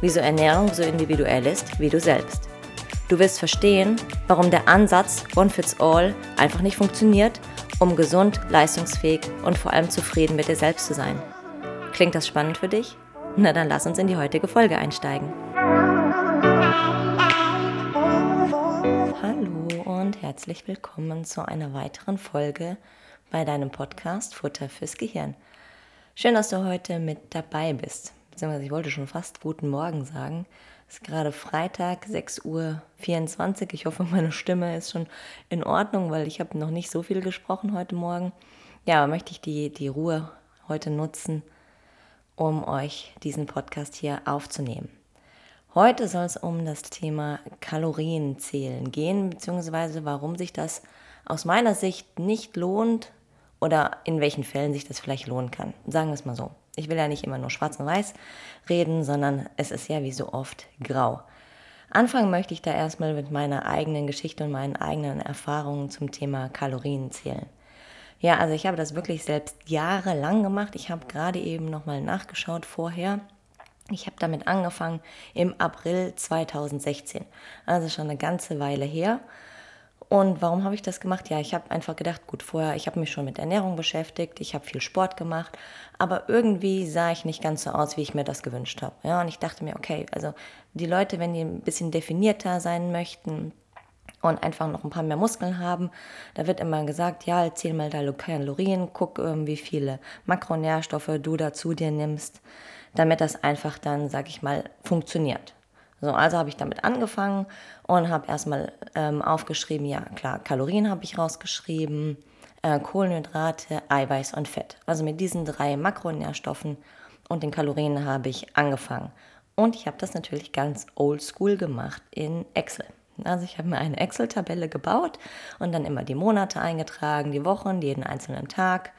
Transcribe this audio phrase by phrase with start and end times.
[0.00, 2.48] wieso Ernährung so individuell ist wie du selbst.
[3.08, 7.40] Du wirst verstehen, warum der Ansatz One Fits All einfach nicht funktioniert,
[7.78, 11.20] um gesund, leistungsfähig und vor allem zufrieden mit dir selbst zu sein.
[11.92, 12.96] Klingt das spannend für dich?
[13.36, 15.32] Na dann lass uns in die heutige Folge einsteigen.
[19.22, 22.76] Hallo und herzlich willkommen zu einer weiteren Folge
[23.30, 25.34] bei deinem Podcast Futter fürs Gehirn.
[26.14, 28.15] Schön, dass du heute mit dabei bist.
[28.36, 30.44] Beziehungsweise ich wollte schon fast guten Morgen sagen.
[30.86, 33.72] Es ist gerade Freitag, 6.24 Uhr.
[33.72, 35.06] Ich hoffe, meine Stimme ist schon
[35.48, 38.32] in Ordnung, weil ich habe noch nicht so viel gesprochen heute Morgen.
[38.84, 40.30] Ja, aber möchte ich die, die Ruhe
[40.68, 41.42] heute nutzen,
[42.34, 44.90] um euch diesen Podcast hier aufzunehmen.
[45.74, 50.82] Heute soll es um das Thema Kalorienzählen gehen, beziehungsweise warum sich das
[51.24, 53.12] aus meiner Sicht nicht lohnt
[53.60, 55.72] oder in welchen Fällen sich das vielleicht lohnen kann.
[55.86, 56.50] Sagen wir es mal so.
[56.76, 58.14] Ich will ja nicht immer nur schwarz und weiß
[58.68, 61.20] reden, sondern es ist ja wie so oft grau.
[61.90, 66.48] Anfangen möchte ich da erstmal mit meiner eigenen Geschichte und meinen eigenen Erfahrungen zum Thema
[66.48, 67.46] Kalorienzählen.
[68.20, 70.74] Ja, also ich habe das wirklich selbst jahrelang gemacht.
[70.74, 73.20] Ich habe gerade eben nochmal nachgeschaut vorher
[73.90, 75.00] ich habe damit angefangen
[75.32, 77.24] im April 2016,
[77.66, 79.20] also schon eine ganze Weile her.
[80.08, 81.28] Und warum habe ich das gemacht?
[81.30, 84.54] Ja, ich habe einfach gedacht, gut, vorher, ich habe mich schon mit Ernährung beschäftigt, ich
[84.54, 85.58] habe viel Sport gemacht,
[85.98, 88.94] aber irgendwie sah ich nicht ganz so aus, wie ich mir das gewünscht habe.
[89.02, 90.32] Ja, und ich dachte mir, okay, also
[90.74, 93.52] die Leute, wenn die ein bisschen definierter sein möchten,
[94.22, 95.90] und einfach noch ein paar mehr Muskeln haben.
[96.34, 101.36] Da wird immer gesagt, ja, zähl mal deine Kalorien, guck, ähm, wie viele Makronährstoffe du
[101.36, 102.40] da zu dir nimmst
[102.96, 105.54] damit das einfach dann, sag ich mal, funktioniert.
[106.00, 107.46] So, also habe ich damit angefangen
[107.86, 112.18] und habe erstmal ähm, aufgeschrieben, ja klar, Kalorien habe ich rausgeschrieben,
[112.62, 114.76] äh, Kohlenhydrate, Eiweiß und Fett.
[114.86, 116.76] Also mit diesen drei Makronährstoffen
[117.28, 119.10] und den Kalorien habe ich angefangen.
[119.54, 122.86] Und ich habe das natürlich ganz oldschool gemacht in Excel.
[123.24, 125.18] Also ich habe mir eine Excel-Tabelle gebaut
[125.58, 128.92] und dann immer die Monate eingetragen, die Wochen, jeden einzelnen Tag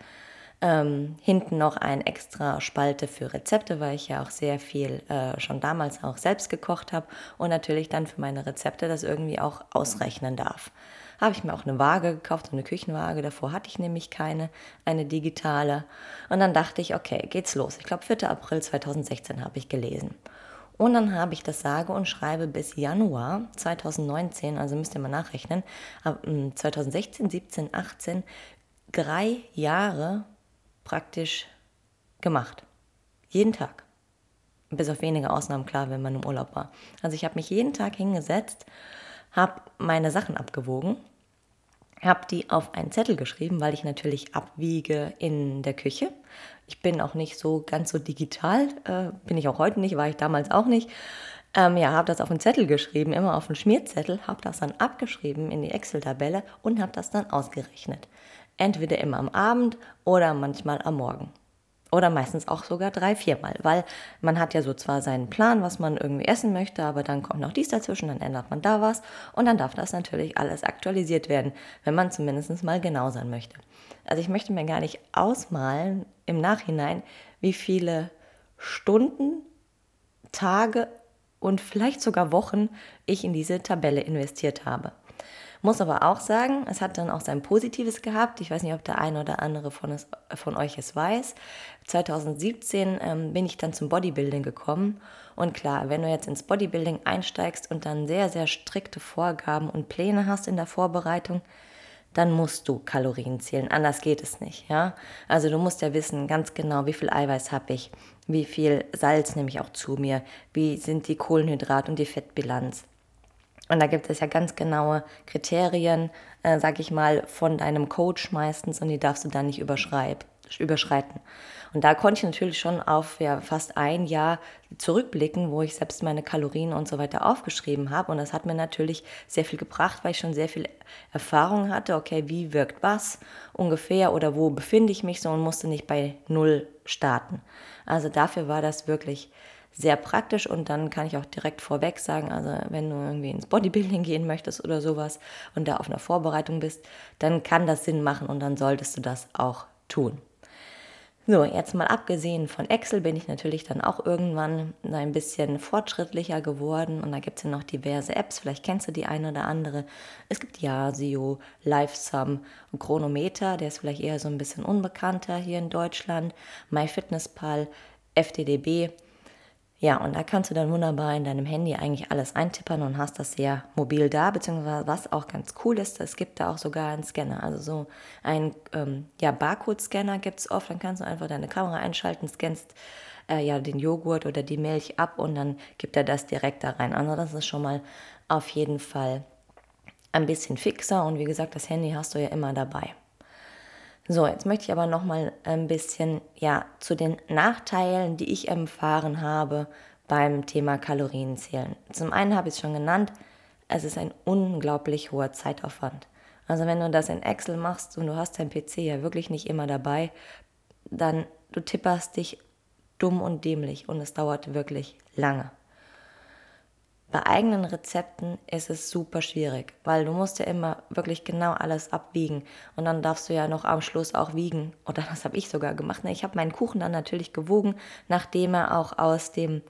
[0.62, 5.40] ähm, hinten noch ein extra Spalte für Rezepte, weil ich ja auch sehr viel äh,
[5.40, 7.08] schon damals auch selbst gekocht habe
[7.38, 10.72] und natürlich dann für meine Rezepte das irgendwie auch ausrechnen darf.
[11.20, 13.24] Habe ich mir auch eine Waage gekauft, eine Küchenwaage.
[13.24, 14.50] Davor hatte ich nämlich keine,
[14.86, 15.84] eine digitale.
[16.30, 17.78] Und dann dachte ich, okay, geht's los.
[17.78, 18.30] Ich glaube, 4.
[18.30, 20.14] April 2016 habe ich gelesen.
[20.78, 25.10] Und dann habe ich das sage und schreibe bis Januar 2019, also müsst ihr mal
[25.10, 25.64] nachrechnen,
[26.04, 28.24] 2016, 17, 18,
[28.92, 30.26] drei Jahre
[30.88, 31.48] praktisch
[32.22, 32.64] gemacht.
[33.28, 33.84] Jeden Tag.
[34.70, 36.72] Bis auf wenige Ausnahmen, klar, wenn man im Urlaub war.
[37.02, 38.66] Also ich habe mich jeden Tag hingesetzt,
[39.34, 40.96] habe meine Sachen abgewogen,
[42.02, 46.10] habe die auf einen Zettel geschrieben, weil ich natürlich abwiege in der Küche.
[46.68, 50.08] Ich bin auch nicht so ganz so digital, äh, bin ich auch heute nicht, war
[50.08, 50.90] ich damals auch nicht.
[51.54, 54.72] Ähm, ja, habe das auf einen Zettel geschrieben, immer auf einen Schmierzettel, habe das dann
[54.78, 58.08] abgeschrieben in die Excel-Tabelle und habe das dann ausgerechnet.
[58.58, 61.32] Entweder immer am Abend oder manchmal am Morgen.
[61.92, 63.86] Oder meistens auch sogar drei, viermal, weil
[64.20, 67.40] man hat ja so zwar seinen Plan, was man irgendwie essen möchte, aber dann kommt
[67.40, 69.02] noch dies dazwischen, dann ändert man da was
[69.34, 71.54] und dann darf das natürlich alles aktualisiert werden,
[71.86, 73.56] wenn man zumindest mal genau sein möchte.
[74.06, 77.04] Also ich möchte mir gar nicht ausmalen im Nachhinein,
[77.40, 78.12] wie viele
[78.58, 79.44] Stunden,
[80.34, 80.90] Tage
[81.40, 82.70] und vielleicht sogar Wochen
[83.06, 84.92] ich in diese Tabelle investiert habe.
[85.62, 88.42] Muss aber auch sagen, es hat dann auch sein Positives gehabt.
[88.42, 91.36] Ich weiß nicht, ob der eine oder andere von, es, von euch es weiß.
[91.88, 95.02] 2017 ähm, bin ich dann zum Bodybuilding gekommen.
[95.36, 99.90] Und klar, wenn du jetzt ins Bodybuilding einsteigst und dann sehr, sehr strikte Vorgaben und
[99.90, 101.42] Pläne hast in der Vorbereitung,
[102.14, 103.70] dann musst du Kalorien zählen.
[103.70, 104.68] Anders geht es nicht.
[104.70, 104.96] Ja?
[105.28, 107.92] Also du musst ja wissen ganz genau, wie viel Eiweiß habe ich,
[108.28, 112.86] wie viel Salz nehme ich auch zu mir, wie sind die Kohlenhydrat- und die Fettbilanz.
[113.70, 116.10] Und da gibt es ja ganz genaue Kriterien,
[116.44, 120.28] äh, sag ich mal, von deinem Coach meistens und die darfst du dann nicht überschreiten.
[121.74, 124.40] Und da konnte ich natürlich schon auf ja, fast ein Jahr
[124.78, 128.12] zurückblicken, wo ich selbst meine Kalorien und so weiter aufgeschrieben habe.
[128.12, 130.68] Und das hat mir natürlich sehr viel gebracht, weil ich schon sehr viel
[131.12, 131.96] Erfahrung hatte.
[131.96, 133.20] Okay, wie wirkt was
[133.54, 137.42] ungefähr oder wo befinde ich mich so und musste nicht bei Null starten.
[137.86, 139.30] Also dafür war das wirklich
[139.78, 143.46] sehr praktisch und dann kann ich auch direkt vorweg sagen, also wenn du irgendwie ins
[143.46, 145.20] Bodybuilding gehen möchtest oder sowas
[145.56, 146.84] und da auf einer Vorbereitung bist,
[147.20, 150.18] dann kann das Sinn machen und dann solltest du das auch tun.
[151.30, 156.40] So, jetzt mal abgesehen von Excel bin ich natürlich dann auch irgendwann ein bisschen fortschrittlicher
[156.40, 159.44] geworden und da gibt es ja noch diverse Apps, vielleicht kennst du die eine oder
[159.44, 159.84] andere.
[160.30, 162.40] Es gibt Yasio, LiveSum,
[162.80, 166.34] Chronometer, der ist vielleicht eher so ein bisschen unbekannter hier in Deutschland,
[166.70, 167.68] MyFitnessPal,
[168.16, 168.92] FTDB
[169.80, 173.20] ja, und da kannst du dann wunderbar in deinem Handy eigentlich alles eintippern und hast
[173.20, 176.92] das sehr mobil da, beziehungsweise was auch ganz cool ist, es gibt da auch sogar
[176.92, 177.44] einen Scanner.
[177.44, 177.88] Also so
[178.24, 182.74] ein ähm, ja, Barcode-Scanner gibt es oft, dann kannst du einfach deine Kamera einschalten, scannst
[183.30, 186.72] äh, ja den Joghurt oder die Milch ab und dann gibt er das direkt da
[186.72, 186.94] rein.
[186.94, 187.82] Also das ist schon mal
[188.30, 189.24] auf jeden Fall
[190.12, 192.96] ein bisschen fixer und wie gesagt, das Handy hast du ja immer dabei.
[194.10, 198.48] So, jetzt möchte ich aber noch mal ein bisschen ja zu den Nachteilen, die ich
[198.48, 199.68] erfahren habe
[200.08, 201.76] beim Thema Kalorienzählen.
[201.92, 203.12] Zum einen habe ich es schon genannt,
[203.68, 206.08] es ist ein unglaublich hoher Zeitaufwand.
[206.48, 209.48] Also wenn du das in Excel machst und du hast dein PC ja wirklich nicht
[209.48, 210.12] immer dabei,
[210.90, 212.40] dann du tipperst dich
[213.00, 215.52] dumm und dämlich und es dauert wirklich lange.
[217.10, 221.94] Bei eigenen Rezepten ist es super schwierig, weil du musst ja immer wirklich genau alles
[221.94, 222.44] abwiegen
[222.76, 224.74] und dann darfst du ja noch am Schluss auch wiegen.
[224.86, 226.04] Oder das habe ich sogar gemacht.
[226.04, 226.12] Ne?
[226.12, 227.76] Ich habe meinen Kuchen dann natürlich gewogen,
[228.10, 229.62] nachdem er auch aus dem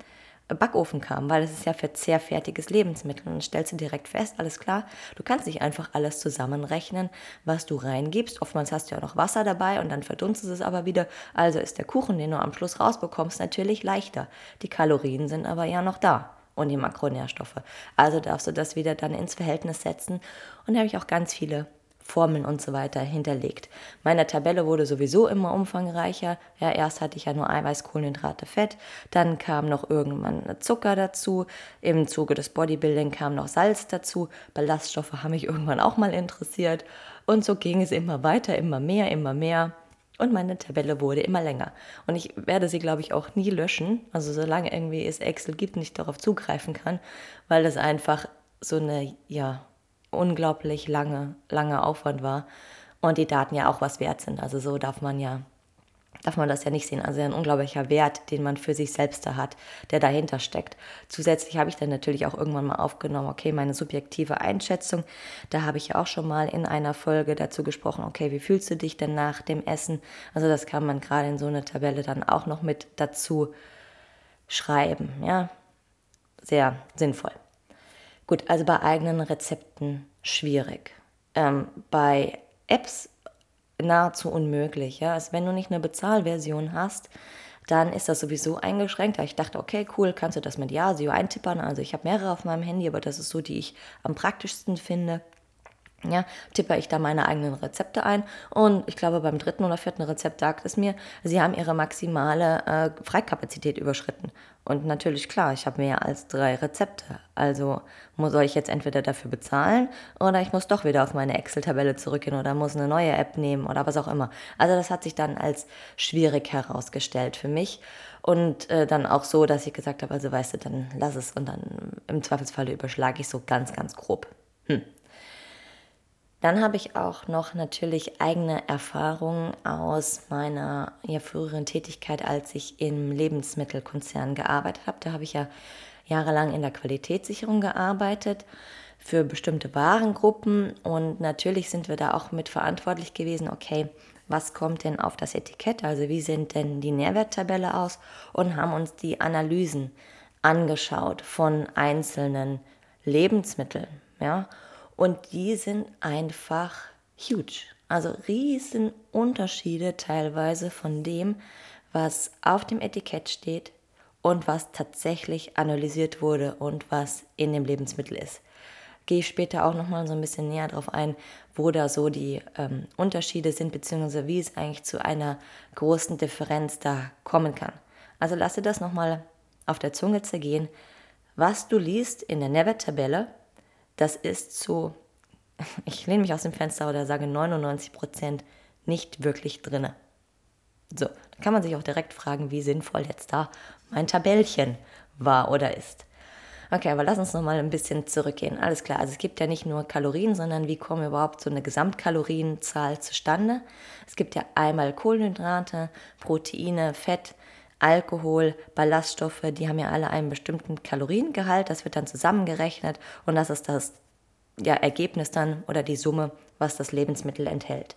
[0.47, 4.07] Backofen kam, weil es ist ja für sehr fertiges Lebensmittel und dann stellst du direkt
[4.07, 4.85] fest, alles klar,
[5.15, 7.09] du kannst nicht einfach alles zusammenrechnen,
[7.45, 8.41] was du reingibst.
[8.41, 11.05] Oftmals hast du ja noch Wasser dabei und dann verdunstet es aber wieder.
[11.35, 14.27] Also ist der Kuchen, den du am Schluss rausbekommst, natürlich leichter.
[14.63, 17.55] Die Kalorien sind aber ja noch da und die Makronährstoffe.
[17.95, 20.19] Also darfst du das wieder dann ins Verhältnis setzen.
[20.65, 21.67] Und da habe ich auch ganz viele
[22.07, 23.69] Formeln und so weiter hinterlegt.
[24.03, 26.37] Meine Tabelle wurde sowieso immer umfangreicher.
[26.59, 28.77] Ja, erst hatte ich ja nur Eiweiß, Kohlenhydrate, Fett.
[29.11, 31.45] Dann kam noch irgendwann Zucker dazu.
[31.81, 34.29] Im Zuge des Bodybuilding kam noch Salz dazu.
[34.53, 36.85] Ballaststoffe haben mich irgendwann auch mal interessiert.
[37.25, 39.73] Und so ging es immer weiter, immer mehr, immer mehr.
[40.17, 41.71] Und meine Tabelle wurde immer länger.
[42.07, 44.01] Und ich werde sie, glaube ich, auch nie löschen.
[44.11, 46.99] Also solange irgendwie es Excel gibt und ich darauf zugreifen kann,
[47.47, 48.27] weil das einfach
[48.59, 49.63] so eine, ja,
[50.09, 52.47] unglaublich lange, lange Aufwand war.
[52.99, 54.41] Und die Daten ja auch was wert sind.
[54.41, 55.41] Also so darf man ja
[56.23, 57.01] darf man das ja nicht sehen.
[57.01, 59.55] Also ein unglaublicher Wert, den man für sich selbst da hat,
[59.91, 60.77] der dahinter steckt.
[61.07, 65.03] Zusätzlich habe ich dann natürlich auch irgendwann mal aufgenommen, okay, meine subjektive Einschätzung.
[65.49, 68.69] Da habe ich ja auch schon mal in einer Folge dazu gesprochen, okay, wie fühlst
[68.69, 70.01] du dich denn nach dem Essen?
[70.33, 73.53] Also das kann man gerade in so einer Tabelle dann auch noch mit dazu
[74.47, 75.49] schreiben, ja.
[76.41, 77.33] Sehr sinnvoll.
[78.25, 80.91] Gut, also bei eigenen Rezepten schwierig.
[81.35, 83.09] Ähm, bei Apps
[83.81, 84.99] nahezu unmöglich.
[84.99, 85.13] Ja?
[85.13, 87.09] Also wenn du nicht eine Bezahlversion hast,
[87.67, 89.19] dann ist das sowieso eingeschränkt.
[89.19, 91.59] Ich dachte, okay, cool, kannst du das mit Yasio eintippern.
[91.59, 94.77] Also ich habe mehrere auf meinem Handy, aber das ist so, die ich am praktischsten
[94.77, 95.21] finde
[96.03, 100.03] ja, tippe ich da meine eigenen Rezepte ein und ich glaube beim dritten oder vierten
[100.03, 104.31] Rezept sagt es mir, sie haben ihre maximale äh, Freikapazität überschritten.
[104.63, 107.19] Und natürlich klar, ich habe mehr als drei Rezepte.
[107.35, 107.81] Also
[108.17, 109.87] soll ich jetzt entweder dafür bezahlen
[110.19, 113.65] oder ich muss doch wieder auf meine Excel-Tabelle zurückgehen oder muss eine neue App nehmen
[113.65, 114.29] oder was auch immer.
[114.57, 117.79] Also das hat sich dann als schwierig herausgestellt für mich.
[118.21, 121.31] Und äh, dann auch so, dass ich gesagt habe, also weißt du, dann lass es
[121.31, 121.61] und dann
[122.07, 124.27] im Zweifelsfall überschlage ich so ganz, ganz grob.
[124.65, 124.81] Hm.
[126.39, 132.79] Dann habe ich auch noch natürlich eigene Erfahrungen aus meiner ja, früheren Tätigkeit, als ich
[132.79, 134.97] im Lebensmittelkonzern gearbeitet habe.
[134.99, 135.47] Da habe ich ja
[136.05, 138.45] jahrelang in der Qualitätssicherung gearbeitet
[138.99, 140.75] für bestimmte Warengruppen.
[140.83, 143.89] Und natürlich sind wir da auch mit verantwortlich gewesen, okay,
[144.27, 147.97] was kommt denn auf das Etikett, also wie sind denn die Nährwerttabelle aus?
[148.33, 149.91] Und haben uns die Analysen
[150.41, 152.59] angeschaut von einzelnen
[153.05, 153.87] Lebensmitteln,
[154.19, 154.49] ja,
[154.97, 156.73] und die sind einfach
[157.17, 157.61] huge.
[157.87, 161.35] Also riesen Unterschiede teilweise von dem,
[161.93, 163.71] was auf dem Etikett steht
[164.21, 168.41] und was tatsächlich analysiert wurde und was in dem Lebensmittel ist.
[169.05, 171.15] Gehe ich später auch nochmal so ein bisschen näher darauf ein,
[171.55, 175.39] wo da so die ähm, Unterschiede sind, beziehungsweise wie es eigentlich zu einer
[175.75, 177.71] großen Differenz da kommen kann.
[178.19, 179.23] Also lasse das nochmal
[179.65, 180.67] auf der Zunge zergehen.
[181.37, 183.27] Was du liest in der Nährwerttabelle,
[183.97, 184.95] das ist zu,
[185.85, 188.43] ich lehne mich aus dem Fenster oder sage 99 Prozent
[188.85, 189.95] nicht wirklich drinne.
[190.97, 193.51] So, dann kann man sich auch direkt fragen, wie sinnvoll jetzt da
[193.89, 194.77] mein Tabellchen
[195.17, 196.05] war oder ist.
[196.69, 198.57] Okay, aber lass uns nochmal ein bisschen zurückgehen.
[198.57, 201.61] Alles klar, also es gibt ja nicht nur Kalorien, sondern wie kommen überhaupt so eine
[201.61, 203.61] Gesamtkalorienzahl zustande?
[204.05, 205.89] Es gibt ja einmal Kohlenhydrate,
[206.19, 207.35] Proteine, Fett,
[207.79, 211.69] Alkohol, Ballaststoffe, die haben ja alle einen bestimmten Kaloriengehalt.
[211.69, 213.93] Das wird dann zusammengerechnet und das ist das
[214.59, 217.95] ja, Ergebnis dann oder die Summe, was das Lebensmittel enthält.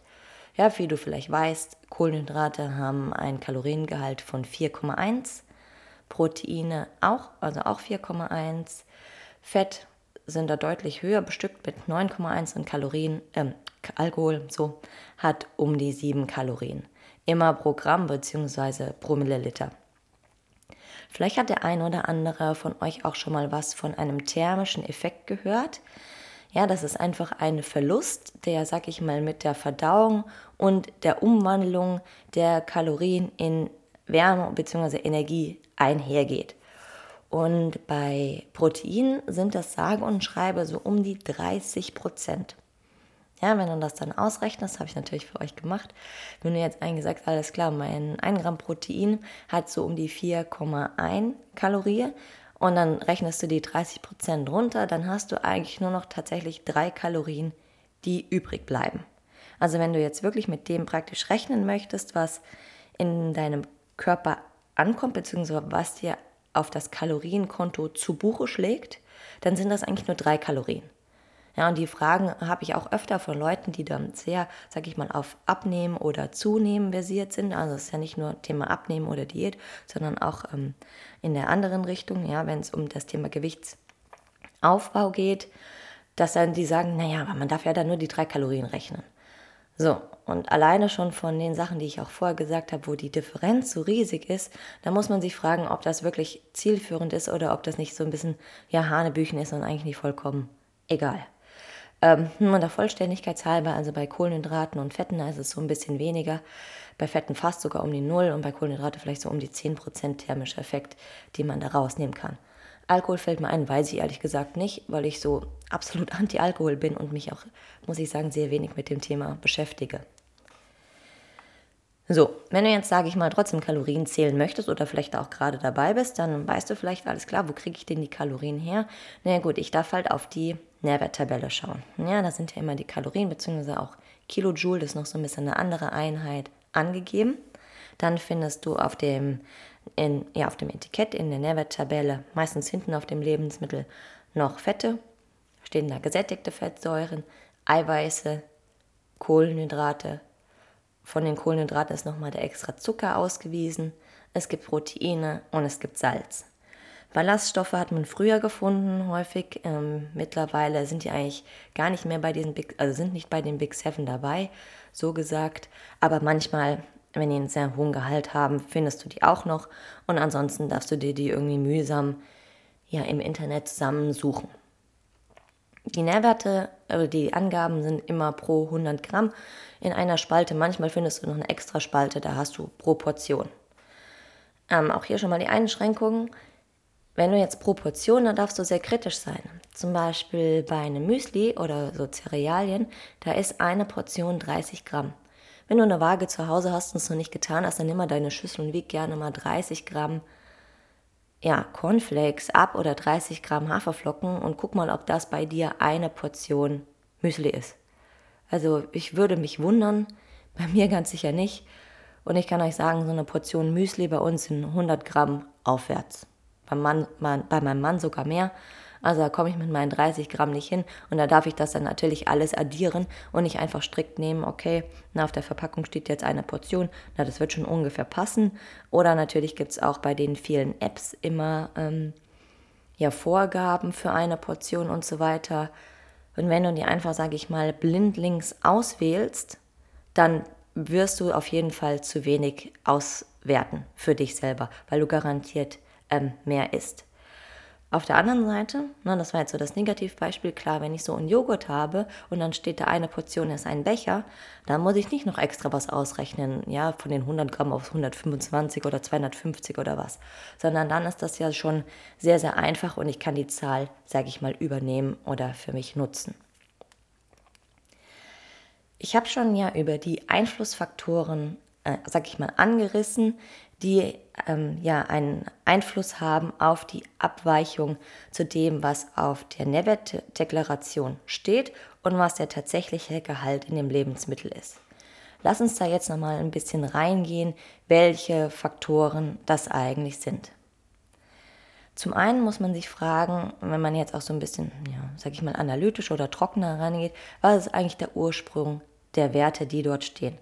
[0.56, 5.42] Ja, wie du vielleicht weißt, Kohlenhydrate haben einen Kaloriengehalt von 4,1,
[6.08, 8.82] Proteine auch, also auch 4,1,
[9.40, 9.86] Fett
[10.26, 13.46] sind da deutlich höher bestückt mit 9,1 und Kalorien, äh,
[13.94, 14.80] Alkohol so
[15.16, 16.84] hat um die 7 Kalorien.
[17.26, 18.92] Immer pro Gramm bzw.
[18.98, 19.70] pro Milliliter.
[21.10, 24.84] Vielleicht hat der ein oder andere von euch auch schon mal was von einem thermischen
[24.84, 25.80] Effekt gehört.
[26.52, 30.24] Ja, das ist einfach ein Verlust, der, sag ich mal, mit der Verdauung
[30.56, 32.00] und der Umwandlung
[32.34, 33.70] der Kalorien in
[34.06, 34.98] Wärme bzw.
[34.98, 36.56] Energie einhergeht.
[37.28, 42.56] Und bei Proteinen sind das sage und schreibe so um die 30 Prozent.
[43.40, 45.94] Ja, wenn du das dann ausrechnest, habe ich natürlich für euch gemacht.
[46.42, 50.10] Wenn du jetzt eigentlich sagst, alles klar, mein 1 Gramm Protein hat so um die
[50.10, 52.12] 4,1 Kalorien
[52.58, 56.64] und dann rechnest du die 30 Prozent runter, dann hast du eigentlich nur noch tatsächlich
[56.64, 57.52] drei Kalorien,
[58.04, 59.04] die übrig bleiben.
[59.58, 62.42] Also wenn du jetzt wirklich mit dem praktisch rechnen möchtest, was
[62.98, 63.62] in deinem
[63.96, 64.38] Körper
[64.74, 66.18] ankommt, beziehungsweise was dir
[66.52, 68.98] auf das Kalorienkonto zu Buche schlägt,
[69.40, 70.82] dann sind das eigentlich nur drei Kalorien.
[71.60, 74.96] Ja, und die Fragen habe ich auch öfter von Leuten, die dann sehr, sag ich
[74.96, 77.52] mal, auf Abnehmen oder Zunehmen versiert sind.
[77.52, 80.72] Also es ist ja nicht nur Thema Abnehmen oder Diät, sondern auch ähm,
[81.20, 85.48] in der anderen Richtung, ja, wenn es um das Thema Gewichtsaufbau geht,
[86.16, 89.02] dass dann die sagen, naja, aber man darf ja dann nur die drei Kalorien rechnen.
[89.76, 93.12] So, und alleine schon von den Sachen, die ich auch vorher gesagt habe, wo die
[93.12, 94.50] Differenz so riesig ist,
[94.80, 98.02] da muss man sich fragen, ob das wirklich zielführend ist oder ob das nicht so
[98.02, 98.36] ein bisschen,
[98.70, 100.48] ja, Hanebüchen ist und eigentlich nicht vollkommen
[100.88, 101.22] egal.
[102.02, 105.98] Ähm, nur der Vollständigkeit halber, also bei Kohlenhydraten und Fetten, ist es so ein bisschen
[105.98, 106.40] weniger.
[106.96, 110.16] Bei Fetten fast sogar um die Null und bei Kohlenhydrate vielleicht so um die 10%
[110.16, 110.96] thermischer Effekt,
[111.36, 112.38] die man da rausnehmen kann.
[112.86, 116.96] Alkohol fällt mir ein, weiß ich ehrlich gesagt nicht, weil ich so absolut anti-Alkohol bin
[116.96, 117.42] und mich auch,
[117.86, 120.00] muss ich sagen, sehr wenig mit dem Thema beschäftige.
[122.08, 125.58] So, wenn du jetzt, sage ich mal, trotzdem Kalorien zählen möchtest oder vielleicht auch gerade
[125.58, 128.88] dabei bist, dann weißt du vielleicht, alles klar, wo kriege ich denn die Kalorien her?
[129.22, 131.82] Na naja, gut, ich darf halt auf die Nährwerttabelle schauen.
[131.96, 133.72] Ja, da sind ja immer die Kalorien bzw.
[133.72, 133.96] auch
[134.28, 137.36] Kilojoule, das ist noch so ein bisschen eine andere Einheit angegeben.
[137.98, 139.40] Dann findest du auf dem,
[139.96, 143.84] in, ja, auf dem Etikett in der Nährwerttabelle, meistens hinten auf dem Lebensmittel,
[144.34, 144.98] noch Fette.
[145.64, 147.24] Stehen da gesättigte Fettsäuren,
[147.66, 148.42] Eiweiße,
[149.18, 150.20] Kohlenhydrate,
[151.10, 153.92] von den Kohlenhydraten ist nochmal der extra Zucker ausgewiesen.
[154.32, 156.44] Es gibt Proteine und es gibt Salz.
[157.12, 159.60] Ballaststoffe hat man früher gefunden, häufig.
[159.64, 163.42] Ähm, mittlerweile sind die eigentlich gar nicht mehr bei diesen Big, also sind nicht bei
[163.42, 164.50] den Big Seven dabei,
[164.92, 165.68] so gesagt.
[165.98, 169.68] Aber manchmal, wenn die einen sehr hohen Gehalt haben, findest du die auch noch.
[170.06, 172.22] Und ansonsten darfst du dir die irgendwie mühsam
[172.88, 174.48] ja, im Internet zusammensuchen.
[175.84, 179.32] Die Nährwerte, also die Angaben sind immer pro 100 Gramm
[179.80, 180.54] in einer Spalte.
[180.54, 183.48] Manchmal findest du noch eine extra Spalte, da hast du pro Portion.
[184.68, 186.30] Ähm, auch hier schon mal die Einschränkungen.
[187.20, 189.42] Wenn du jetzt pro Portion, dann darfst du sehr kritisch sein.
[189.74, 192.86] Zum Beispiel bei einem Müsli oder so Cerealien,
[193.22, 195.12] da ist eine Portion 30 Gramm.
[195.68, 197.98] Wenn du eine Waage zu Hause hast und es noch nicht getan hast, dann nimm
[197.98, 200.22] mal deine Schüssel und wieg gerne mal 30 Gramm
[201.42, 206.08] ja, Cornflakes ab oder 30 Gramm Haferflocken und guck mal, ob das bei dir eine
[206.08, 206.86] Portion
[207.20, 207.76] Müsli ist.
[208.48, 210.06] Also ich würde mich wundern,
[210.58, 211.66] bei mir ganz sicher nicht.
[212.24, 216.26] Und ich kann euch sagen, so eine Portion Müsli bei uns sind 100 Gramm aufwärts.
[216.70, 217.06] Beim Mann,
[217.48, 218.52] bei meinem Mann sogar mehr.
[219.02, 221.72] Also da komme ich mit meinen 30 Gramm nicht hin und da darf ich das
[221.72, 224.84] dann natürlich alles addieren und nicht einfach strikt nehmen, okay,
[225.14, 228.52] na, auf der Verpackung steht jetzt eine Portion, na, das wird schon ungefähr passen.
[228.90, 232.12] Oder natürlich gibt es auch bei den vielen Apps immer ähm,
[232.98, 235.70] ja, Vorgaben für eine Portion und so weiter.
[236.36, 239.58] Und wenn du die einfach, sage ich mal, blindlings auswählst,
[240.12, 245.78] dann wirst du auf jeden Fall zu wenig auswerten für dich selber, weil du garantiert
[246.10, 247.04] ähm, mehr isst.
[247.92, 251.16] Auf der anderen Seite, ne, das war jetzt so das Negativbeispiel, klar, wenn ich so
[251.16, 254.22] einen Joghurt habe und dann steht da eine Portion ist ein Becher,
[254.66, 258.84] dann muss ich nicht noch extra was ausrechnen, ja, von den 100 Gramm auf 125
[258.84, 260.20] oder 250 oder was,
[260.56, 261.82] sondern dann ist das ja schon
[262.16, 265.96] sehr, sehr einfach und ich kann die Zahl, sage ich mal, übernehmen oder für mich
[265.96, 266.36] nutzen.
[268.98, 273.36] Ich habe schon ja über die Einflussfaktoren, äh, sage ich mal, angerissen,
[273.82, 274.14] die
[274.46, 277.96] ähm, ja einen Einfluss haben auf die Abweichung
[278.30, 284.50] zu dem, was auf der Nährwertdeklaration steht und was der tatsächliche Gehalt in dem Lebensmittel
[284.52, 284.80] ist.
[285.42, 287.54] Lass uns da jetzt nochmal ein bisschen reingehen,
[287.88, 290.52] welche Faktoren das eigentlich sind.
[291.94, 295.32] Zum einen muss man sich fragen, wenn man jetzt auch so ein bisschen, ja, sag
[295.32, 298.80] ich mal, analytisch oder trockener rangeht, was ist eigentlich der Ursprung
[299.16, 300.38] der Werte, die dort stehen?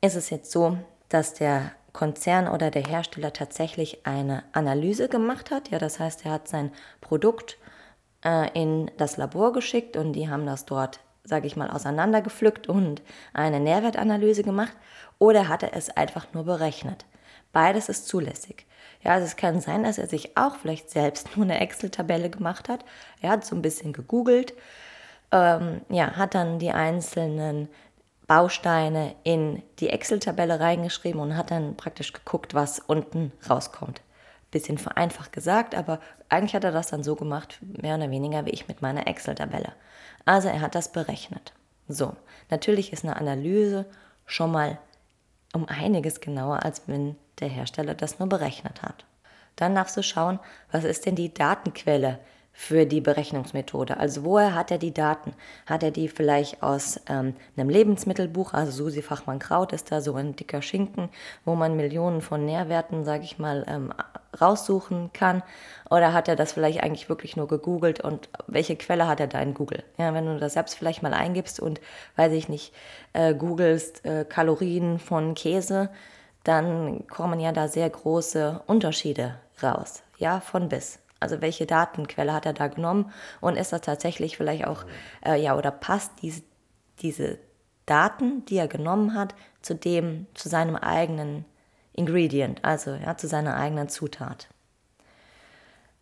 [0.00, 5.70] Ist es jetzt so, dass der Konzern oder der Hersteller tatsächlich eine Analyse gemacht hat?
[5.70, 7.58] Ja, das heißt, er hat sein Produkt
[8.24, 13.02] äh, in das Labor geschickt und die haben das dort, sage ich mal, auseinandergepflückt und
[13.32, 14.74] eine Nährwertanalyse gemacht
[15.18, 17.04] oder hat er es einfach nur berechnet?
[17.52, 18.66] Beides ist zulässig.
[19.02, 22.68] Ja, also es kann sein, dass er sich auch vielleicht selbst nur eine Excel-Tabelle gemacht
[22.68, 22.84] hat.
[23.20, 24.54] Er hat so ein bisschen gegoogelt,
[25.32, 27.68] ähm, ja, hat dann die einzelnen
[28.28, 34.02] Bausteine in die Excel-Tabelle reingeschrieben und hat dann praktisch geguckt, was unten rauskommt.
[34.50, 38.50] Bisschen vereinfacht gesagt, aber eigentlich hat er das dann so gemacht, mehr oder weniger wie
[38.50, 39.72] ich mit meiner Excel-Tabelle.
[40.26, 41.54] Also er hat das berechnet.
[41.88, 42.14] So,
[42.50, 43.86] natürlich ist eine Analyse
[44.26, 44.78] schon mal
[45.54, 49.06] um einiges genauer, als wenn der Hersteller das nur berechnet hat.
[49.56, 50.38] Dann darfst du schauen,
[50.70, 52.18] was ist denn die Datenquelle
[52.60, 53.98] für die Berechnungsmethode.
[53.98, 55.32] Also woher hat er die Daten?
[55.64, 60.14] Hat er die vielleicht aus ähm, einem Lebensmittelbuch, also Susi Fachmann Kraut ist da so
[60.16, 61.08] ein dicker Schinken,
[61.44, 63.94] wo man Millionen von Nährwerten, sage ich mal, ähm,
[64.40, 65.44] raussuchen kann?
[65.88, 69.40] Oder hat er das vielleicht eigentlich wirklich nur gegoogelt und welche Quelle hat er da
[69.40, 69.84] in Google?
[69.96, 71.80] Ja, wenn du das selbst vielleicht mal eingibst und,
[72.16, 72.74] weiß ich nicht,
[73.12, 75.90] äh, googelst äh, Kalorien von Käse,
[76.42, 80.98] dann kommen ja da sehr große Unterschiede raus, ja, von bis.
[81.20, 84.84] Also welche Datenquelle hat er da genommen und ist das tatsächlich vielleicht auch,
[85.24, 86.42] äh, ja, oder passt diese,
[87.00, 87.38] diese
[87.86, 91.44] Daten, die er genommen hat, zu dem, zu seinem eigenen
[91.92, 94.48] Ingredient, also ja, zu seiner eigenen Zutat.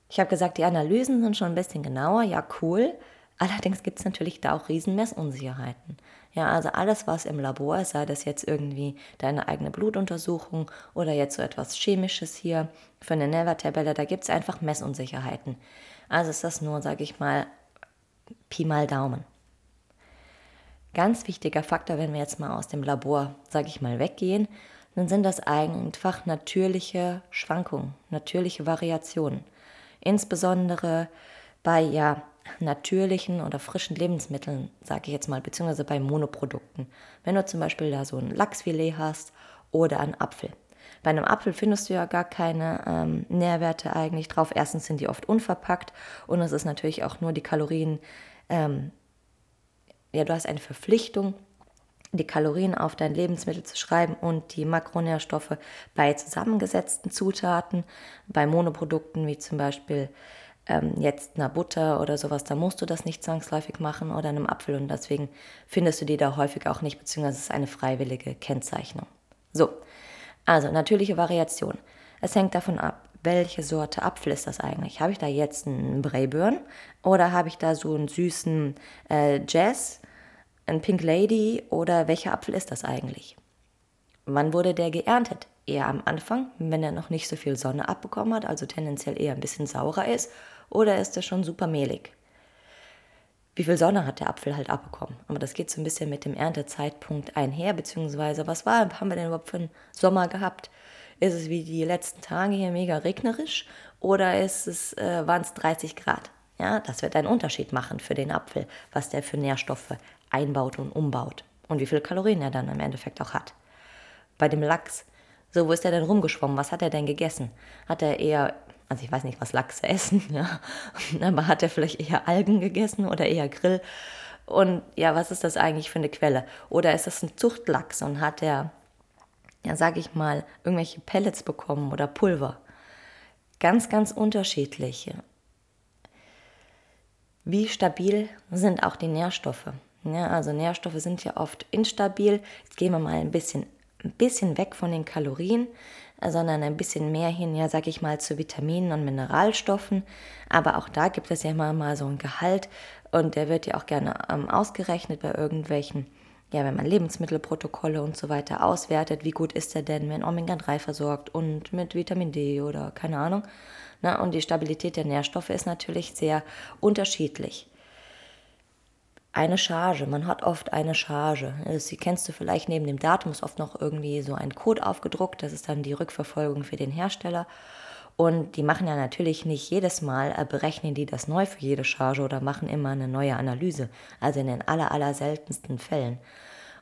[0.08, 2.94] Ich habe gesagt, die Analysen sind schon ein bisschen genauer, ja cool.
[3.38, 5.99] Allerdings gibt es natürlich da auch riesen Messunsicherheiten.
[6.33, 11.12] Ja, also alles, was im Labor ist, sei das jetzt irgendwie deine eigene Blutuntersuchung oder
[11.12, 12.69] jetzt so etwas Chemisches hier
[13.00, 15.57] für eine Nährwerttabelle, da gibt es einfach Messunsicherheiten.
[16.09, 17.47] Also ist das nur, sage ich mal,
[18.49, 19.25] Pi mal Daumen.
[20.95, 24.49] Ganz wichtiger Faktor, wenn wir jetzt mal aus dem Labor, sage ich mal, weggehen,
[24.94, 29.44] dann sind das einfach natürliche Schwankungen, natürliche Variationen.
[30.01, 31.09] Insbesondere
[31.62, 32.22] bei ja,
[32.61, 36.87] natürlichen oder frischen Lebensmitteln, sage ich jetzt mal, beziehungsweise bei Monoprodukten.
[37.24, 39.32] Wenn du zum Beispiel da so ein Lachsfilet hast
[39.70, 40.50] oder einen Apfel.
[41.02, 44.50] Bei einem Apfel findest du ja gar keine ähm, Nährwerte eigentlich drauf.
[44.54, 45.92] Erstens sind die oft unverpackt
[46.26, 47.98] und es ist natürlich auch nur die Kalorien.
[48.48, 48.90] Ähm,
[50.12, 51.35] ja, du hast eine Verpflichtung,
[52.12, 55.56] die Kalorien auf dein Lebensmittel zu schreiben und die Makronährstoffe
[55.94, 57.85] bei zusammengesetzten Zutaten,
[58.26, 60.09] bei Monoprodukten wie zum Beispiel
[60.66, 64.46] ähm, jetzt einer Butter oder sowas, da musst du das nicht zwangsläufig machen oder einem
[64.46, 65.29] Apfel und deswegen
[65.66, 69.07] findest du die da häufig auch nicht, beziehungsweise es ist eine freiwillige Kennzeichnung.
[69.52, 69.70] So,
[70.44, 71.79] also natürliche Variation.
[72.20, 75.00] Es hängt davon ab, welche Sorte Apfel ist das eigentlich?
[75.00, 76.61] Habe ich da jetzt einen Braeburn
[77.02, 78.74] oder habe ich da so einen süßen
[79.11, 80.00] äh, Jazz,
[80.66, 83.37] einen Pink Lady oder welcher Apfel ist das eigentlich?
[84.24, 85.46] Wann wurde der geerntet?
[85.66, 89.35] Eher am Anfang, wenn er noch nicht so viel Sonne abbekommen hat, also tendenziell eher
[89.35, 90.31] ein bisschen saurer ist,
[90.70, 92.12] oder ist er schon super mehlig?
[93.55, 95.16] Wie viel Sonne hat der Apfel halt abbekommen?
[95.29, 99.16] Aber das geht so ein bisschen mit dem Erntezeitpunkt einher, beziehungsweise was war, haben wir
[99.16, 100.70] denn überhaupt für einen Sommer gehabt?
[101.20, 103.66] Ist es wie die letzten Tage hier mega regnerisch
[104.00, 106.31] oder ist es, äh, waren es 30 Grad?
[106.59, 109.94] Ja, das wird einen Unterschied machen für den Apfel, was der für Nährstoffe
[110.31, 113.55] einbaut und umbaut und wie viel Kalorien er dann im Endeffekt auch hat.
[114.37, 115.07] Bei dem Lachs,
[115.50, 116.57] so wo ist er denn rumgeschwommen?
[116.59, 117.50] Was hat er denn gegessen?
[117.88, 118.55] Hat er eher
[118.88, 120.61] also ich weiß nicht, was Lachse essen, ja.
[121.20, 123.81] aber hat er vielleicht eher Algen gegessen oder eher Grill?
[124.46, 126.46] Und ja, was ist das eigentlich für eine Quelle?
[126.68, 128.70] Oder ist das ein Zuchtlachs und hat er,
[129.64, 132.61] ja, sag ich mal, irgendwelche Pellets bekommen oder Pulver?
[133.59, 135.14] Ganz, ganz unterschiedliche.
[137.44, 139.72] Wie stabil sind auch die Nährstoffe?
[140.05, 142.40] Ja, also Nährstoffe sind ja oft instabil.
[142.64, 143.66] Jetzt gehen wir mal ein bisschen,
[144.05, 145.66] ein bisschen weg von den Kalorien
[146.22, 150.02] sondern ein bisschen mehr hin, ja, sag ich mal, zu Vitaminen und Mineralstoffen.
[150.48, 152.68] Aber auch da gibt es ja immer mal so ein Gehalt
[153.11, 156.07] und der wird ja auch gerne ähm, ausgerechnet bei irgendwelchen,
[156.52, 160.79] ja, wenn man Lebensmittelprotokolle und so weiter auswertet, wie gut ist er denn, wenn Omega-3
[160.79, 163.42] versorgt und mit Vitamin D oder keine Ahnung.
[164.02, 166.42] Na, und die Stabilität der Nährstoffe ist natürlich sehr
[166.81, 167.68] unterschiedlich
[169.37, 170.07] eine Charge.
[170.07, 171.53] Man hat oft eine Charge.
[171.79, 175.42] Sie kennst du vielleicht neben dem Datum, ist oft noch irgendwie so ein Code aufgedruckt.
[175.42, 177.46] Das ist dann die Rückverfolgung für den Hersteller.
[178.16, 181.85] Und die machen ja natürlich nicht jedes Mal, äh, berechnen die das neu für jede
[181.85, 183.90] Charge oder machen immer eine neue Analyse.
[184.20, 186.18] Also in den aller, aller seltensten Fällen.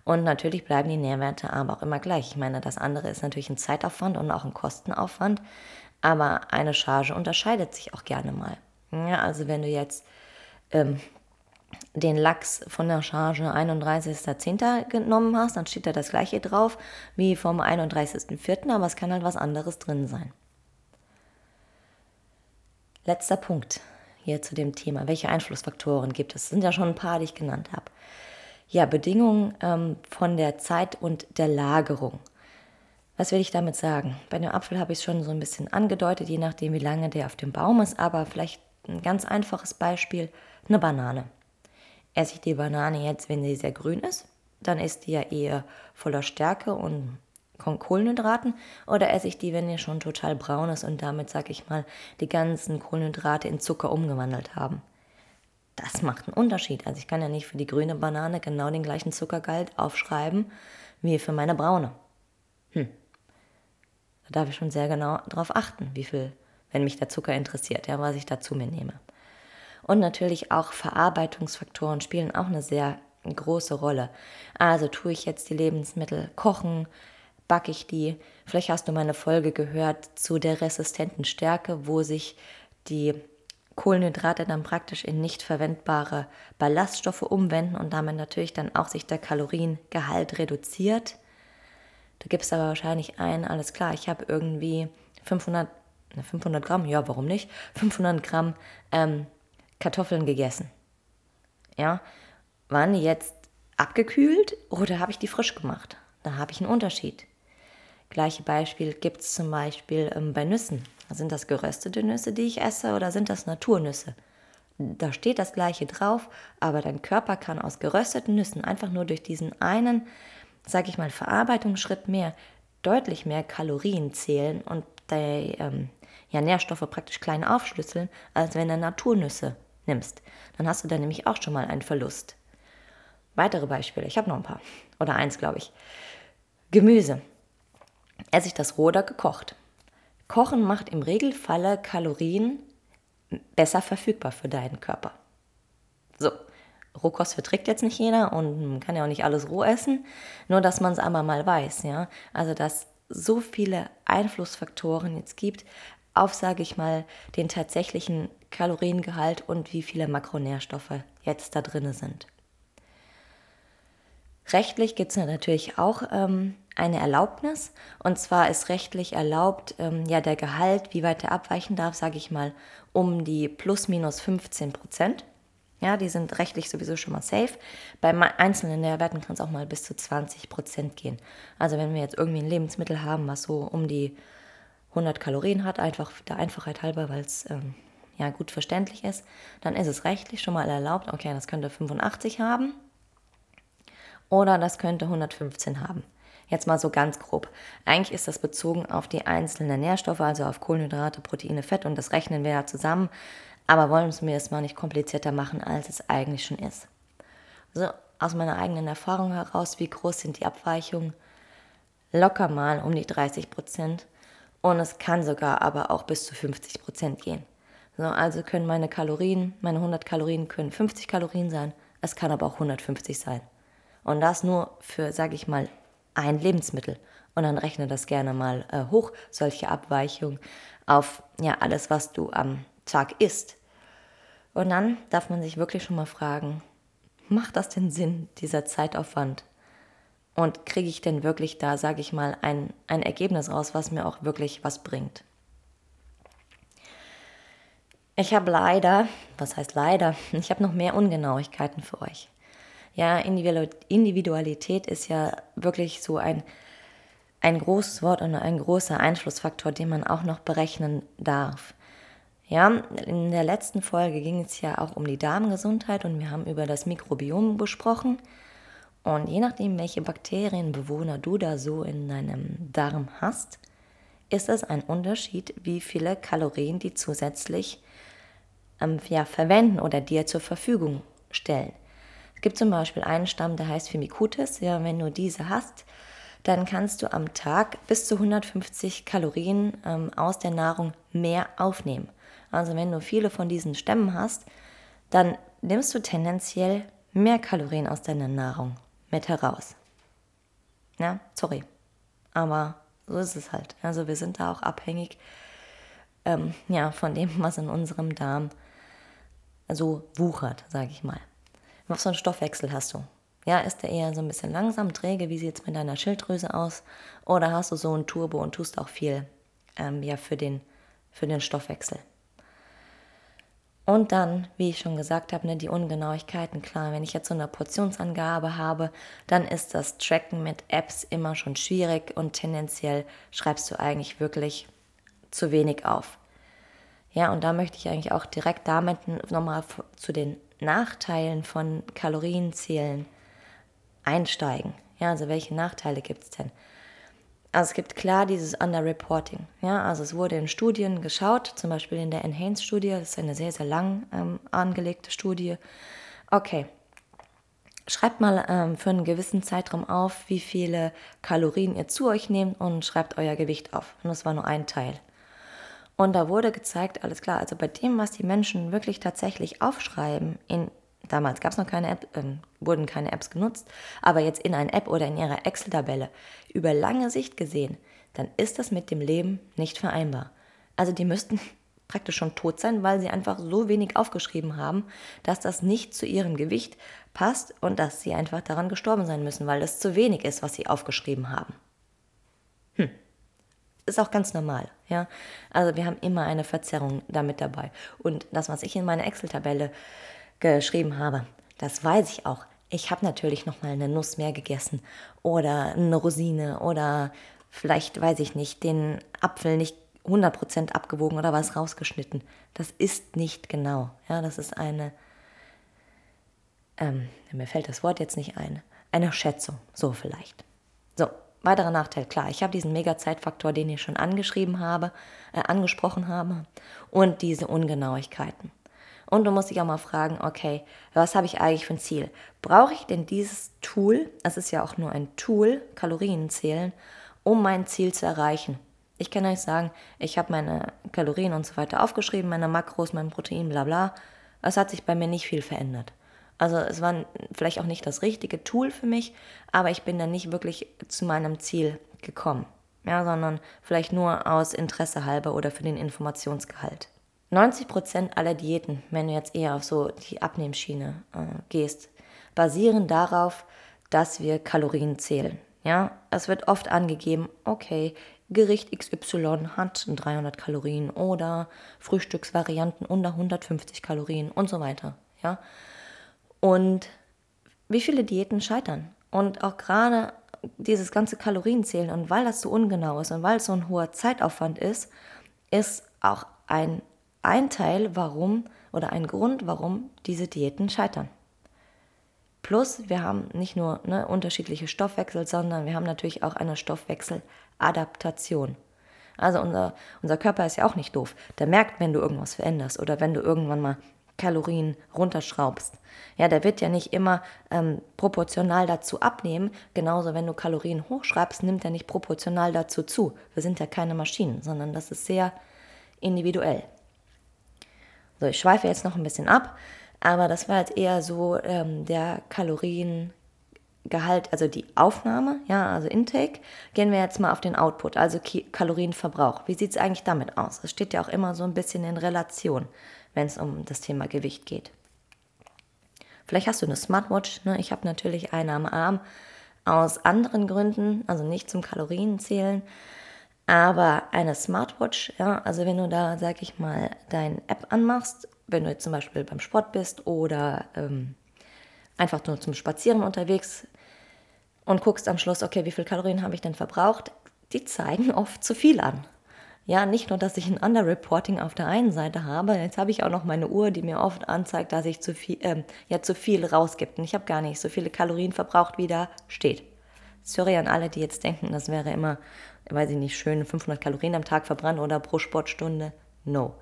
[0.05, 2.29] Und natürlich bleiben die Nährwerte aber auch immer gleich.
[2.29, 5.43] Ich meine, das andere ist natürlich ein Zeitaufwand und auch ein Kostenaufwand,
[6.03, 8.59] aber eine Charge unterscheidet sich auch gerne mal.
[8.93, 10.07] Ja, also wenn du jetzt
[10.71, 11.01] ähm,
[11.95, 14.89] den Lachs von der Charge 31.10.
[14.89, 16.79] genommen hast, dann steht da das gleiche drauf
[17.17, 20.33] wie vom 31.04., aber es kann halt was anderes drin sein.
[23.05, 23.81] Letzter Punkt
[24.23, 25.07] hier zu dem Thema.
[25.07, 26.45] Welche Einflussfaktoren gibt es?
[26.45, 27.85] Das sind ja schon ein paar, die ich genannt habe.
[28.69, 32.19] Ja, Bedingungen ähm, von der Zeit und der Lagerung.
[33.17, 34.17] Was will ich damit sagen?
[34.31, 37.11] Bei dem Apfel habe ich es schon so ein bisschen angedeutet, je nachdem, wie lange
[37.11, 40.31] der auf dem Baum ist, aber vielleicht ein ganz einfaches Beispiel,
[40.69, 41.25] eine Banane.
[42.15, 44.27] Esse ich die Banane jetzt, wenn sie sehr grün ist,
[44.61, 47.19] dann ist die ja eher voller Stärke und
[47.59, 48.55] Kohlenhydraten
[48.87, 51.85] oder esse ich die, wenn die schon total braun ist und damit, sag ich mal,
[52.21, 54.83] die ganzen Kohlenhydrate in Zucker umgewandelt haben.
[55.77, 56.87] Das macht einen Unterschied.
[56.87, 60.51] Also ich kann ja nicht für die grüne Banane genau den gleichen Zuckergehalt aufschreiben
[61.03, 61.93] wie für meine braune.
[62.71, 62.89] Hm.
[64.25, 66.33] Da darf ich schon sehr genau darauf achten, wie viel,
[66.71, 68.95] wenn mich der Zucker interessiert, ja, was ich dazu mir nehme.
[69.87, 74.11] Und natürlich auch Verarbeitungsfaktoren spielen auch eine sehr große Rolle.
[74.59, 76.87] Also tue ich jetzt die Lebensmittel kochen,
[77.49, 78.17] backe ich die.
[78.47, 82.37] Vielleicht hast du meine Folge gehört zu der resistenten Stärke, wo sich
[82.89, 83.15] die
[83.77, 86.27] Kohlenhydrate dann praktisch in nicht verwendbare
[86.59, 91.17] Ballaststoffe umwenden und damit natürlich dann auch sich der Kaloriengehalt reduziert.
[92.21, 94.89] Da gibt es aber wahrscheinlich ein, alles klar, ich habe irgendwie
[95.25, 95.69] 500,
[96.31, 97.51] 500 Gramm, ja, warum nicht?
[97.75, 98.55] 500 Gramm
[98.93, 99.27] ähm,
[99.79, 100.71] Kartoffeln gegessen.
[101.77, 102.01] Ja,
[102.69, 103.35] waren die jetzt
[103.77, 105.97] abgekühlt oder habe ich die frisch gemacht?
[106.23, 107.27] Da habe ich einen Unterschied.
[108.11, 110.85] Gleiche Beispiel gibt es zum Beispiel ähm, bei Nüssen.
[111.11, 114.15] Sind das geröstete Nüsse, die ich esse, oder sind das Naturnüsse?
[114.79, 116.29] Da steht das gleiche drauf,
[116.61, 120.07] aber dein Körper kann aus gerösteten Nüssen einfach nur durch diesen einen,
[120.67, 122.35] sag ich mal, Verarbeitungsschritt mehr,
[122.83, 125.91] deutlich mehr Kalorien zählen und die ähm,
[126.31, 130.23] ja, Nährstoffe praktisch klein aufschlüsseln, als wenn du Naturnüsse nimmst.
[130.57, 132.37] Dann hast du da nämlich auch schon mal einen Verlust.
[133.35, 134.61] Weitere Beispiele, ich habe noch ein paar.
[135.01, 135.73] Oder eins, glaube ich.
[136.71, 137.21] Gemüse.
[138.31, 139.57] Esse ich das roh oder gekocht?
[140.29, 142.59] Kochen macht im Regelfalle Kalorien
[143.57, 145.13] besser verfügbar für deinen Körper.
[146.19, 146.31] So,
[147.03, 150.05] Rohkost verträgt jetzt nicht jeder und man kann ja auch nicht alles roh essen,
[150.49, 152.09] nur dass man es einmal mal weiß, ja.
[152.33, 155.65] Also, dass so viele Einflussfaktoren jetzt gibt
[156.15, 157.05] auf, sage ich mal,
[157.37, 162.27] den tatsächlichen Kaloriengehalt und wie viele Makronährstoffe jetzt da drin sind.
[164.53, 167.73] Rechtlich gibt es natürlich auch ähm, eine Erlaubnis.
[168.03, 172.17] Und zwar ist rechtlich erlaubt, ähm, ja, der Gehalt, wie weit er abweichen darf, sage
[172.17, 172.53] ich mal,
[172.93, 175.25] um die plus minus 15 Prozent.
[175.81, 177.59] Ja, die sind rechtlich sowieso schon mal safe.
[178.01, 181.19] Bei einzelnen Nährwerten kann es auch mal bis zu 20 Prozent gehen.
[181.59, 184.17] Also wenn wir jetzt irgendwie ein Lebensmittel haben, was so um die
[184.95, 187.75] 100 Kalorien hat, einfach der Einfachheit halber, weil es ähm,
[188.19, 189.25] ja gut verständlich ist,
[189.61, 192.75] dann ist es rechtlich schon mal erlaubt, okay, das könnte 85 haben
[194.29, 196.03] oder das könnte 115 haben.
[196.49, 197.49] Jetzt mal so ganz grob.
[197.85, 202.13] Eigentlich ist das bezogen auf die einzelnen Nährstoffe, also auf Kohlenhydrate, Proteine, Fett und das
[202.13, 203.09] rechnen wir ja zusammen.
[203.67, 206.87] Aber wollen es mir erstmal nicht komplizierter machen, als es eigentlich schon ist.
[207.73, 211.15] So, aus meiner eigenen Erfahrung heraus, wie groß sind die Abweichungen?
[212.13, 214.07] Locker mal um die 30 Prozent.
[214.65, 217.43] Und es kann sogar aber auch bis zu 50 Prozent gehen.
[217.99, 221.75] So, also können meine Kalorien, meine 100 Kalorien können 50 Kalorien sein.
[222.01, 223.43] Es kann aber auch 150 sein.
[224.05, 225.69] Und das nur für, sage ich mal,
[226.15, 226.99] ein Lebensmittel.
[227.35, 230.41] Und dann rechne das gerne mal äh, hoch, solche Abweichungen
[230.87, 233.59] auf ja, alles, was du am Tag isst.
[234.55, 236.63] Und dann darf man sich wirklich schon mal fragen,
[237.29, 239.45] macht das denn Sinn, dieser Zeitaufwand?
[240.35, 244.05] Und kriege ich denn wirklich da, sage ich mal, ein, ein Ergebnis raus, was mir
[244.05, 245.25] auch wirklich was bringt?
[248.17, 252.29] Ich habe leider, was heißt leider, ich habe noch mehr Ungenauigkeiten für euch.
[252.95, 256.45] Ja, Individualität ist ja wirklich so ein,
[257.41, 261.75] ein großes Wort und ein großer Einflussfaktor, den man auch noch berechnen darf.
[262.47, 266.45] Ja, in der letzten Folge ging es ja auch um die Darmgesundheit und wir haben
[266.45, 268.19] über das Mikrobiom gesprochen.
[269.05, 273.59] Und je nachdem, welche Bakterienbewohner du da so in deinem Darm hast,
[274.31, 277.83] ist es ein Unterschied, wie viele Kalorien die zusätzlich
[278.81, 281.73] ähm, ja, verwenden oder dir zur Verfügung stellen
[282.45, 284.61] gibt zum Beispiel einen Stamm, der heißt Firmicutes.
[284.61, 285.87] Ja, wenn du diese hast,
[286.43, 292.07] dann kannst du am Tag bis zu 150 Kalorien ähm, aus der Nahrung mehr aufnehmen.
[292.51, 294.45] Also wenn du viele von diesen Stämmen hast,
[295.09, 298.77] dann nimmst du tendenziell mehr Kalorien aus deiner Nahrung
[299.15, 299.77] mit heraus.
[300.99, 301.63] Ja, sorry.
[302.33, 302.75] Aber
[303.07, 303.77] so ist es halt.
[303.81, 305.19] Also wir sind da auch abhängig
[306.25, 308.51] ähm, ja, von dem, was in unserem Darm
[309.73, 311.21] so wuchert, sage ich mal.
[311.87, 313.05] Was für einen Stoffwechsel hast du?
[313.47, 316.53] Ja, ist der eher so ein bisschen langsam, träge, wie sieht es mit deiner Schilddrüse
[316.53, 316.83] aus?
[317.25, 319.27] Oder hast du so ein Turbo und tust auch viel
[319.77, 320.61] ähm, ja, für, den,
[321.13, 321.99] für den Stoffwechsel?
[323.87, 326.63] Und dann, wie ich schon gesagt habe, ne, die Ungenauigkeiten.
[326.63, 328.91] Klar, wenn ich jetzt so eine Portionsangabe habe,
[329.27, 334.67] dann ist das Tracken mit Apps immer schon schwierig und tendenziell schreibst du eigentlich wirklich
[335.31, 336.19] zu wenig auf.
[337.13, 339.63] Ja, und da möchte ich eigentlich auch direkt damit nochmal
[339.97, 343.07] zu den Nachteilen von Kalorienzählen
[344.03, 344.75] einsteigen.
[344.99, 346.51] Ja, also welche Nachteile gibt es denn?
[347.55, 349.47] Also es gibt klar dieses Underreporting.
[349.63, 353.37] Ja, also es wurde in Studien geschaut, zum Beispiel in der Enhance-Studie, das ist eine
[353.37, 355.57] sehr, sehr lang ähm, angelegte Studie.
[356.33, 356.67] Okay,
[357.87, 362.61] schreibt mal ähm, für einen gewissen Zeitraum auf, wie viele Kalorien ihr zu euch nehmt
[362.61, 363.95] und schreibt euer Gewicht auf.
[364.03, 364.95] Und das war nur ein Teil.
[365.97, 370.41] Und da wurde gezeigt, alles klar, also bei dem, was die Menschen wirklich tatsächlich aufschreiben,
[370.49, 370.73] in,
[371.09, 372.23] damals gab es noch keine App, äh,
[372.61, 373.69] wurden keine Apps genutzt,
[374.03, 376.11] aber jetzt in einer App oder in ihrer Excel-Tabelle,
[376.53, 377.77] über lange Sicht gesehen,
[378.13, 380.31] dann ist das mit dem Leben nicht vereinbar.
[380.77, 381.41] Also die müssten
[381.89, 384.85] praktisch schon tot sein, weil sie einfach so wenig aufgeschrieben haben,
[385.23, 386.77] dass das nicht zu ihrem Gewicht
[387.13, 390.55] passt und dass sie einfach daran gestorben sein müssen, weil das zu wenig ist, was
[390.55, 391.55] sie aufgeschrieben haben.
[392.75, 392.91] Hm
[393.87, 395.09] ist auch ganz normal, ja.
[395.51, 397.71] Also wir haben immer eine Verzerrung damit dabei.
[397.99, 399.71] Und das, was ich in meiner Excel-Tabelle
[400.41, 401.27] geschrieben habe,
[401.59, 402.45] das weiß ich auch.
[402.69, 404.83] Ich habe natürlich noch mal eine Nuss mehr gegessen
[405.23, 407.13] oder eine Rosine oder
[407.51, 412.23] vielleicht, weiß ich nicht, den Apfel nicht 100% abgewogen oder was rausgeschnitten.
[412.53, 413.91] Das ist nicht genau.
[414.09, 414.93] Ja, das ist eine,
[416.77, 420.45] ähm, mir fällt das Wort jetzt nicht ein, eine Schätzung, so vielleicht.
[420.97, 421.09] So,
[421.45, 424.93] Weiterer Nachteil, klar, ich habe diesen Mega-Zeitfaktor, den ich schon angeschrieben habe,
[425.35, 426.47] äh, angesprochen habe,
[426.91, 428.51] und diese Ungenauigkeiten.
[429.07, 430.63] Und du musst dich auch mal fragen, okay,
[430.93, 432.11] was habe ich eigentlich für ein Ziel?
[432.43, 436.73] Brauche ich denn dieses Tool, es ist ja auch nur ein Tool, Kalorien zählen,
[437.23, 438.59] um mein Ziel zu erreichen?
[438.97, 443.11] Ich kann euch sagen, ich habe meine Kalorien und so weiter aufgeschrieben, meine Makros, mein
[443.11, 443.95] Protein, bla bla.
[444.41, 445.93] Es hat sich bei mir nicht viel verändert.
[446.39, 449.15] Also es war vielleicht auch nicht das richtige Tool für mich,
[449.53, 452.47] aber ich bin dann nicht wirklich zu meinem Ziel gekommen,
[452.85, 456.89] ja, sondern vielleicht nur aus Interesse halber oder für den Informationsgehalt.
[457.35, 461.91] 90 Prozent aller Diäten, wenn du jetzt eher auf so die Abnehmschiene äh, gehst,
[462.35, 463.45] basieren darauf,
[463.91, 465.39] dass wir Kalorien zählen.
[465.63, 467.95] Ja, es wird oft angegeben, okay,
[468.31, 474.97] Gericht XY hat 300 Kalorien oder Frühstücksvarianten unter 150 Kalorien und so weiter.
[475.23, 475.39] Ja,
[476.41, 476.89] und
[477.69, 478.91] wie viele Diäten scheitern.
[479.11, 480.13] Und auch gerade
[480.59, 483.93] dieses ganze Kalorienzählen und weil das so ungenau ist und weil es so ein hoher
[483.93, 484.91] Zeitaufwand ist,
[485.51, 486.83] ist auch ein,
[487.25, 491.09] ein Teil, warum oder ein Grund, warum diese Diäten scheitern.
[492.43, 498.57] Plus, wir haben nicht nur ne, unterschiedliche Stoffwechsel, sondern wir haben natürlich auch eine Stoffwechseladaptation.
[499.17, 501.15] Also unser, unser Körper ist ja auch nicht doof.
[501.39, 503.79] Der merkt, wenn du irgendwas veränderst oder wenn du irgendwann mal
[504.17, 505.75] Kalorien runterschraubst.
[506.17, 509.51] Ja, der wird ja nicht immer ähm, proportional dazu abnehmen.
[509.73, 513.15] Genauso, wenn du Kalorien hochschreibst, nimmt er nicht proportional dazu zu.
[513.35, 515.33] Wir sind ja keine Maschinen, sondern das ist sehr
[516.01, 516.65] individuell.
[518.21, 519.57] So, ich schweife jetzt noch ein bisschen ab,
[520.01, 523.13] aber das war jetzt eher so ähm, der Kaloriengehalt,
[524.31, 526.41] also die Aufnahme, ja, also Intake.
[526.75, 529.43] Gehen wir jetzt mal auf den Output, also Ki Kalorienverbrauch.
[529.47, 530.61] Wie sieht es eigentlich damit aus?
[530.63, 532.67] Es steht ja auch immer so ein bisschen in Relation
[533.15, 534.71] wenn es um das Thema Gewicht geht.
[536.27, 537.45] Vielleicht hast du eine Smartwatch.
[537.45, 537.59] Ne?
[537.59, 539.01] Ich habe natürlich eine am Arm
[539.65, 542.63] aus anderen Gründen, also nicht zum Kalorienzählen,
[543.47, 545.13] aber eine Smartwatch.
[545.19, 545.43] Ja?
[545.43, 549.25] Also wenn du da, sag ich mal, deine App anmachst, wenn du jetzt zum Beispiel
[549.25, 551.15] beim Sport bist oder ähm,
[551.97, 553.67] einfach nur zum Spazieren unterwegs
[554.65, 557.13] und guckst am Schluss, okay, wie viel Kalorien habe ich denn verbraucht,
[557.53, 559.07] die zeigen oft zu viel an.
[559.67, 563.03] Ja, nicht nur, dass ich ein Underreporting auf der einen Seite habe, jetzt habe ich
[563.03, 566.15] auch noch meine Uhr, die mir oft anzeigt, dass ich zu viel, äh, ja, zu
[566.15, 566.99] viel rausgibt.
[566.99, 569.63] Und ich habe gar nicht so viele Kalorien verbraucht, wie da steht.
[570.23, 572.19] Sorry an alle, die jetzt denken, das wäre immer,
[572.71, 575.93] weiß ich nicht, schön 500 Kalorien am Tag verbrannt oder pro Sportstunde.
[576.25, 576.55] No.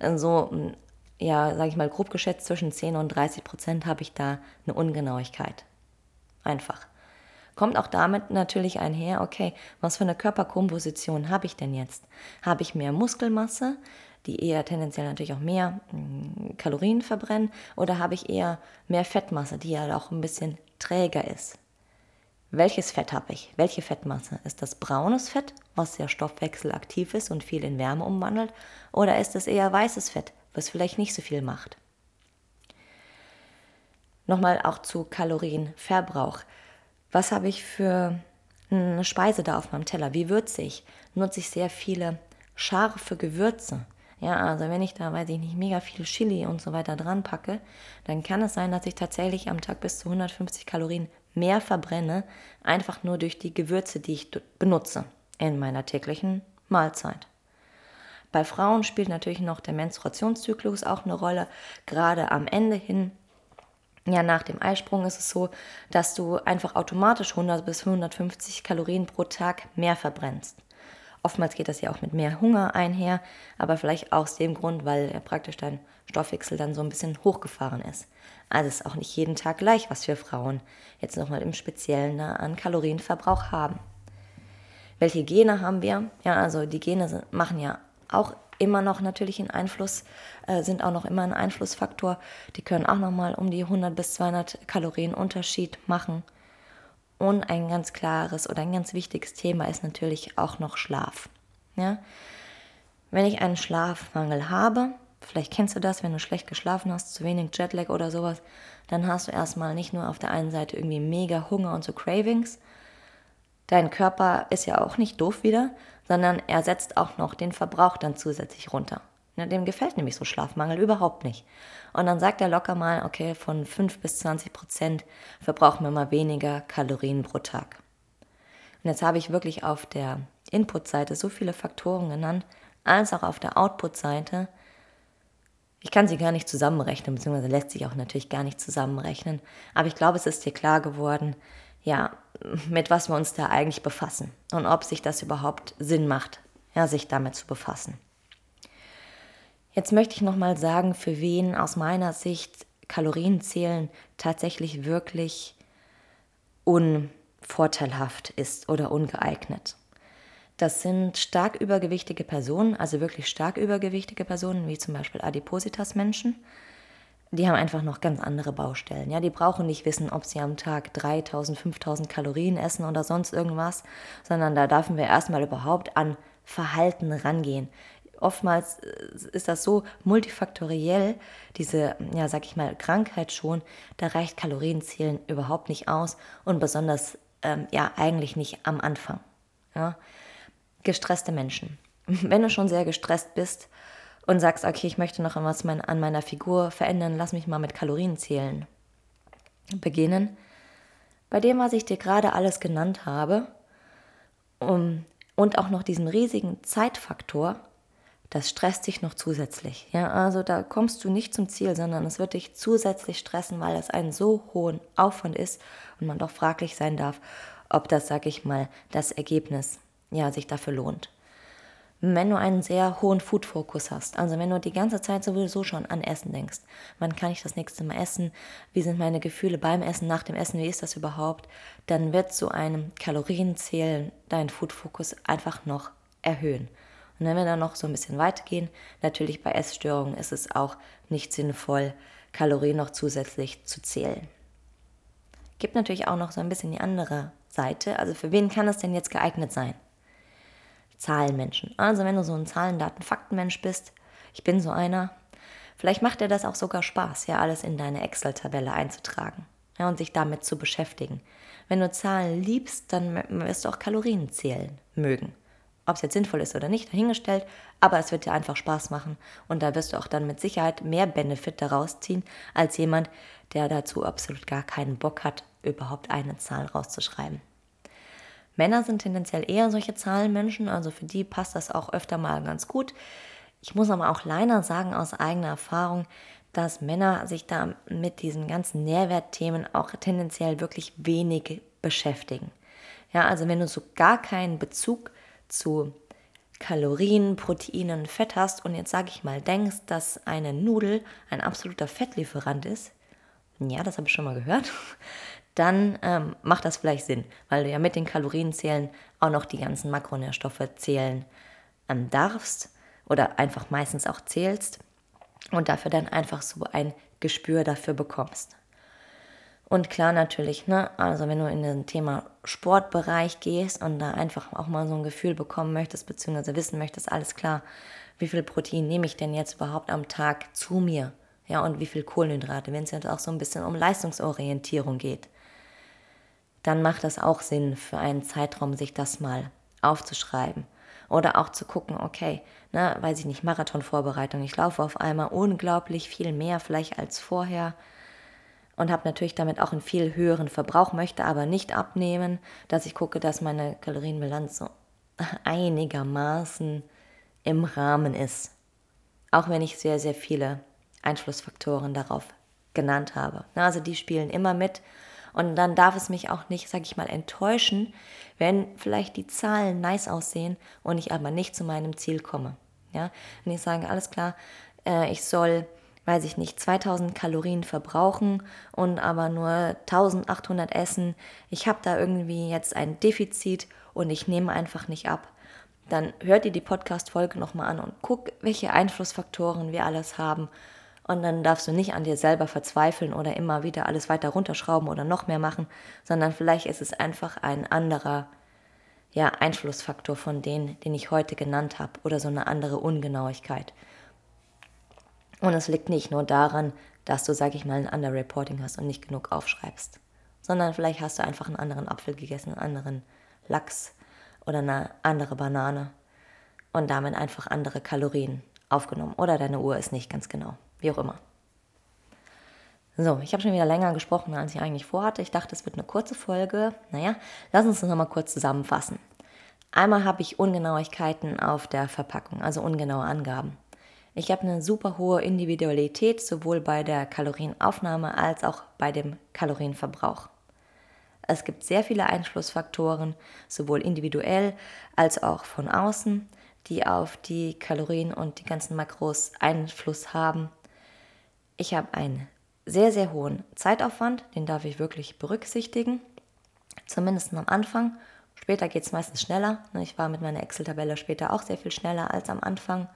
[0.00, 0.72] So, also,
[1.18, 4.74] ja, sage ich mal, grob geschätzt zwischen 10 und 30 Prozent habe ich da eine
[4.74, 5.64] Ungenauigkeit.
[6.42, 6.86] Einfach
[7.56, 12.04] kommt auch damit natürlich einher, okay, was für eine Körperkomposition habe ich denn jetzt?
[12.42, 13.76] Habe ich mehr Muskelmasse,
[14.26, 19.04] die eher tendenziell natürlich auch mehr mh, hm, Kalorien verbrennen, oder habe ich eher mehr
[19.04, 21.58] Fettmasse, die ja auch ein bisschen träger ist?
[22.56, 23.52] Welches Fett habe ich?
[23.56, 24.38] Welche Fettmasse?
[24.44, 28.52] Ist das braunes Fett, was sehr stoffwechselaktiv ist und viel in Wärme umwandelt?
[28.92, 31.76] Oder ist es eher weißes Fett, was vielleicht nicht so viel macht?
[34.26, 36.40] Nochmal auch zu Kalorienverbrauch.
[37.12, 38.18] Was habe ich für
[38.70, 40.14] eine Speise da auf meinem Teller?
[40.14, 40.84] Wie würzig?
[41.14, 42.18] Nutze ich sehr viele
[42.54, 43.84] scharfe Gewürze?
[44.24, 47.22] Ja, also wenn ich da, weiß ich nicht, mega viel Chili und so weiter dran
[47.22, 47.60] packe,
[48.04, 52.24] dann kann es sein, dass ich tatsächlich am Tag bis zu 150 Kalorien mehr verbrenne,
[52.62, 55.04] einfach nur durch die Gewürze, die ich benutze
[55.36, 57.26] in meiner täglichen Mahlzeit.
[58.32, 61.46] Bei Frauen spielt natürlich noch der Menstruationszyklus auch eine Rolle.
[61.84, 63.10] Gerade am Ende hin,
[64.06, 65.50] ja, nach dem Eisprung ist es so,
[65.90, 70.56] dass du einfach automatisch 100 bis 150 Kalorien pro Tag mehr verbrennst.
[71.24, 73.20] Oftmals geht das ja auch mit mehr Hunger einher,
[73.56, 77.18] aber vielleicht auch aus dem Grund, weil ja praktisch dein Stoffwechsel dann so ein bisschen
[77.24, 78.08] hochgefahren ist.
[78.50, 80.60] Also ist auch nicht jeden Tag gleich, was wir Frauen
[81.00, 83.78] jetzt nochmal im Speziellen an Kalorienverbrauch haben.
[84.98, 86.10] Welche Gene haben wir?
[86.24, 87.78] Ja, also die Gene sind, machen ja
[88.12, 90.04] auch immer noch natürlich einen Einfluss,
[90.46, 92.18] äh, sind auch noch immer ein Einflussfaktor.
[92.56, 96.22] Die können auch nochmal um die 100 bis 200 Kalorien Unterschied machen.
[97.24, 101.30] Und ein ganz klares oder ein ganz wichtiges Thema ist natürlich auch noch Schlaf.
[101.74, 101.96] Ja?
[103.10, 104.90] Wenn ich einen Schlafmangel habe,
[105.22, 108.42] vielleicht kennst du das, wenn du schlecht geschlafen hast, zu wenig Jetlag oder sowas,
[108.88, 111.94] dann hast du erstmal nicht nur auf der einen Seite irgendwie mega Hunger und so
[111.94, 112.58] Cravings.
[113.68, 115.70] Dein Körper ist ja auch nicht doof wieder,
[116.06, 119.00] sondern er setzt auch noch den Verbrauch dann zusätzlich runter.
[119.36, 121.44] Ja, dem gefällt nämlich so Schlafmangel überhaupt nicht.
[121.92, 125.04] Und dann sagt er locker mal, okay, von 5 bis 20 Prozent
[125.40, 127.78] verbrauchen wir mal weniger Kalorien pro Tag.
[128.82, 130.20] Und jetzt habe ich wirklich auf der
[130.50, 132.46] Input-Seite so viele Faktoren genannt,
[132.84, 134.46] als auch auf der Output-Seite.
[135.80, 139.40] Ich kann sie gar nicht zusammenrechnen, beziehungsweise lässt sich auch natürlich gar nicht zusammenrechnen.
[139.74, 141.34] Aber ich glaube, es ist dir klar geworden,
[141.82, 142.12] ja,
[142.68, 146.40] mit was wir uns da eigentlich befassen und ob sich das überhaupt Sinn macht,
[146.74, 147.98] ja, sich damit zu befassen.
[149.74, 155.56] Jetzt möchte ich nochmal sagen, für wen aus meiner Sicht Kalorienzählen tatsächlich wirklich
[156.62, 159.76] unvorteilhaft ist oder ungeeignet.
[160.56, 166.36] Das sind stark übergewichtige Personen, also wirklich stark übergewichtige Personen, wie zum Beispiel Adipositas-Menschen.
[167.32, 169.10] Die haben einfach noch ganz andere Baustellen.
[169.10, 173.32] Ja, die brauchen nicht wissen, ob sie am Tag 3000, 5000 Kalorien essen oder sonst
[173.32, 173.82] irgendwas,
[174.22, 177.68] sondern da dürfen wir erstmal überhaupt an Verhalten rangehen
[178.24, 181.14] oftmals äh, ist das so multifaktoriell,
[181.56, 183.62] diese, ja, sag ich mal, Krankheit schon,
[183.98, 189.20] da reicht Kalorienzählen überhaupt nicht aus und besonders, ähm, ja, eigentlich nicht am Anfang.
[189.74, 189.96] Ja.
[190.82, 191.78] Gestresste Menschen.
[192.06, 193.68] Wenn du schon sehr gestresst bist
[194.26, 197.74] und sagst, okay, ich möchte noch etwas an meiner Figur verändern, lass mich mal mit
[197.74, 198.66] Kalorienzählen
[199.76, 200.36] beginnen.
[201.30, 203.48] Bei dem, was ich dir gerade alles genannt habe,
[204.60, 205.04] um,
[205.36, 207.56] und auch noch diesen riesigen Zeitfaktor,
[208.34, 209.86] das stresst dich noch zusätzlich.
[209.92, 213.76] Ja, also da kommst du nicht zum Ziel, sondern es wird dich zusätzlich stressen, weil
[213.76, 215.62] es einen so hohen Aufwand ist
[216.00, 217.20] und man doch fraglich sein darf,
[217.68, 219.78] ob das, sag ich mal, das Ergebnis
[220.10, 221.10] ja sich dafür lohnt.
[222.00, 225.86] Wenn du einen sehr hohen Food-Fokus hast, also wenn du die ganze Zeit sowieso schon
[225.86, 226.58] an Essen denkst,
[226.98, 228.32] wann kann ich das nächste Mal essen,
[228.72, 231.48] wie sind meine Gefühle beim Essen, nach dem Essen, wie ist das überhaupt,
[231.86, 236.68] dann wird zu einem Kalorienzählen dein Food-Fokus einfach noch erhöhen.
[237.18, 238.68] Und wenn wir dann noch so ein bisschen weitergehen,
[239.02, 240.76] natürlich bei Essstörungen ist es auch
[241.08, 241.94] nicht sinnvoll,
[242.32, 244.26] Kalorien noch zusätzlich zu zählen.
[245.58, 247.98] Gibt natürlich auch noch so ein bisschen die andere Seite.
[247.98, 249.74] Also für wen kann es denn jetzt geeignet sein?
[250.98, 251.74] Zahlenmenschen.
[251.76, 253.92] Also wenn du so ein Zahlen, Daten, Faktenmensch bist,
[254.32, 255.10] ich bin so einer,
[255.76, 259.46] vielleicht macht dir das auch sogar Spaß, ja, alles in deine Excel-Tabelle einzutragen
[259.78, 261.20] ja, und sich damit zu beschäftigen.
[261.68, 265.34] Wenn du Zahlen liebst, dann wirst du auch Kalorien zählen mögen.
[265.86, 267.44] Ob es jetzt sinnvoll ist oder nicht, dahingestellt,
[267.80, 269.18] aber es wird dir einfach Spaß machen
[269.48, 272.22] und da wirst du auch dann mit Sicherheit mehr Benefit daraus ziehen,
[272.54, 273.10] als jemand,
[273.52, 277.40] der dazu absolut gar keinen Bock hat, überhaupt eine Zahl rauszuschreiben.
[278.56, 282.68] Männer sind tendenziell eher solche Zahlenmenschen, also für die passt das auch öfter mal ganz
[282.68, 282.94] gut.
[283.60, 286.06] Ich muss aber auch leider sagen aus eigener Erfahrung,
[286.52, 292.50] dass Männer sich da mit diesen ganzen Nährwertthemen auch tendenziell wirklich wenig beschäftigen.
[293.12, 295.10] Ja, also wenn du so gar keinen Bezug
[295.48, 295.92] zu
[296.58, 301.88] Kalorien, Proteinen, Fett hast und jetzt sage ich mal, denkst, dass eine Nudel ein absoluter
[301.88, 302.92] Fettlieferant ist,
[303.58, 304.72] ja, das habe ich schon mal gehört,
[305.54, 308.90] dann ähm, macht das vielleicht Sinn, weil du ja mit den Kalorienzählen
[309.20, 311.24] auch noch die ganzen Makronährstoffe zählen
[311.88, 312.70] ähm, darfst
[313.06, 314.78] oder einfach meistens auch zählst
[315.50, 318.56] und dafür dann einfach so ein Gespür dafür bekommst.
[319.74, 324.52] Und klar natürlich, ne, also wenn du in den Thema Sportbereich gehst und da einfach
[324.52, 327.60] auch mal so ein Gefühl bekommen möchtest, beziehungsweise wissen möchtest, alles klar,
[328.20, 331.12] wie viel Protein nehme ich denn jetzt überhaupt am Tag zu mir?
[331.48, 335.28] Ja, und wie viel Kohlenhydrate, wenn es jetzt auch so ein bisschen um Leistungsorientierung geht,
[336.62, 339.50] dann macht das auch Sinn, für einen Zeitraum sich das mal
[339.82, 340.68] aufzuschreiben.
[341.08, 346.08] Oder auch zu gucken, okay, ne, weiß ich nicht, Marathonvorbereitung, ich laufe auf einmal unglaublich
[346.08, 347.74] viel mehr vielleicht als vorher
[348.76, 352.94] und habe natürlich damit auch einen viel höheren Verbrauch, möchte aber nicht abnehmen, dass ich
[352.94, 354.68] gucke, dass meine Kalorienbilanz so
[355.44, 356.82] einigermaßen
[357.44, 358.52] im Rahmen ist.
[359.30, 360.60] Auch wenn ich sehr, sehr viele
[361.02, 362.26] Einflussfaktoren darauf
[362.72, 363.44] genannt habe.
[363.54, 364.82] Also die spielen immer mit.
[365.32, 367.92] Und dann darf es mich auch nicht, sag ich mal, enttäuschen,
[368.38, 372.56] wenn vielleicht die Zahlen nice aussehen und ich aber nicht zu meinem Ziel komme.
[372.92, 373.10] Ja,
[373.44, 374.36] wenn ich sage, alles klar,
[374.86, 375.66] äh, ich soll,
[376.06, 378.42] weiß ich nicht, 2000 Kalorien verbrauchen
[378.72, 381.14] und aber nur 1800 essen.
[381.50, 385.28] Ich habe da irgendwie jetzt ein Defizit und ich nehme einfach nicht ab
[385.88, 390.48] dann hört ihr die Podcast-Folge nochmal an und guck, welche Einflussfaktoren wir alles haben.
[391.06, 394.88] Und dann darfst du nicht an dir selber verzweifeln oder immer wieder alles weiter runterschrauben
[394.88, 395.66] oder noch mehr machen,
[396.02, 398.26] sondern vielleicht ist es einfach ein anderer
[399.12, 403.74] ja, Einflussfaktor von denen, den ich heute genannt habe oder so eine andere Ungenauigkeit.
[405.44, 406.72] Und es liegt nicht nur daran,
[407.04, 410.00] dass du, sag ich mal, ein Underreporting hast und nicht genug aufschreibst,
[410.40, 413.02] sondern vielleicht hast du einfach einen anderen Apfel gegessen, einen anderen
[413.48, 413.94] Lachs,
[414.46, 415.90] oder eine andere Banane
[416.72, 419.14] und damit einfach andere Kalorien aufgenommen.
[419.16, 421.18] Oder deine Uhr ist nicht ganz genau, wie auch immer.
[422.96, 425.20] So, ich habe schon wieder länger gesprochen, als ich eigentlich vorhatte.
[425.20, 426.74] Ich dachte, es wird eine kurze Folge.
[426.90, 427.16] Naja,
[427.52, 428.98] lass uns das nochmal kurz zusammenfassen.
[429.72, 433.56] Einmal habe ich Ungenauigkeiten auf der Verpackung, also ungenaue Angaben.
[434.16, 440.28] Ich habe eine super hohe Individualität sowohl bei der Kalorienaufnahme als auch bei dem Kalorienverbrauch.
[441.22, 443.16] Es gibt sehr viele Einflussfaktoren,
[443.48, 444.54] sowohl individuell
[444.94, 446.28] als auch von außen,
[446.68, 450.48] die auf die Kalorien und die ganzen Makros Einfluss haben.
[451.56, 452.28] Ich habe einen
[452.66, 456.00] sehr, sehr hohen Zeitaufwand, den darf ich wirklich berücksichtigen,
[456.86, 457.96] zumindest am Anfang.
[458.36, 459.64] Später geht es meistens schneller.
[459.80, 462.88] Ich war mit meiner Excel-Tabelle später auch sehr viel schneller als am Anfang.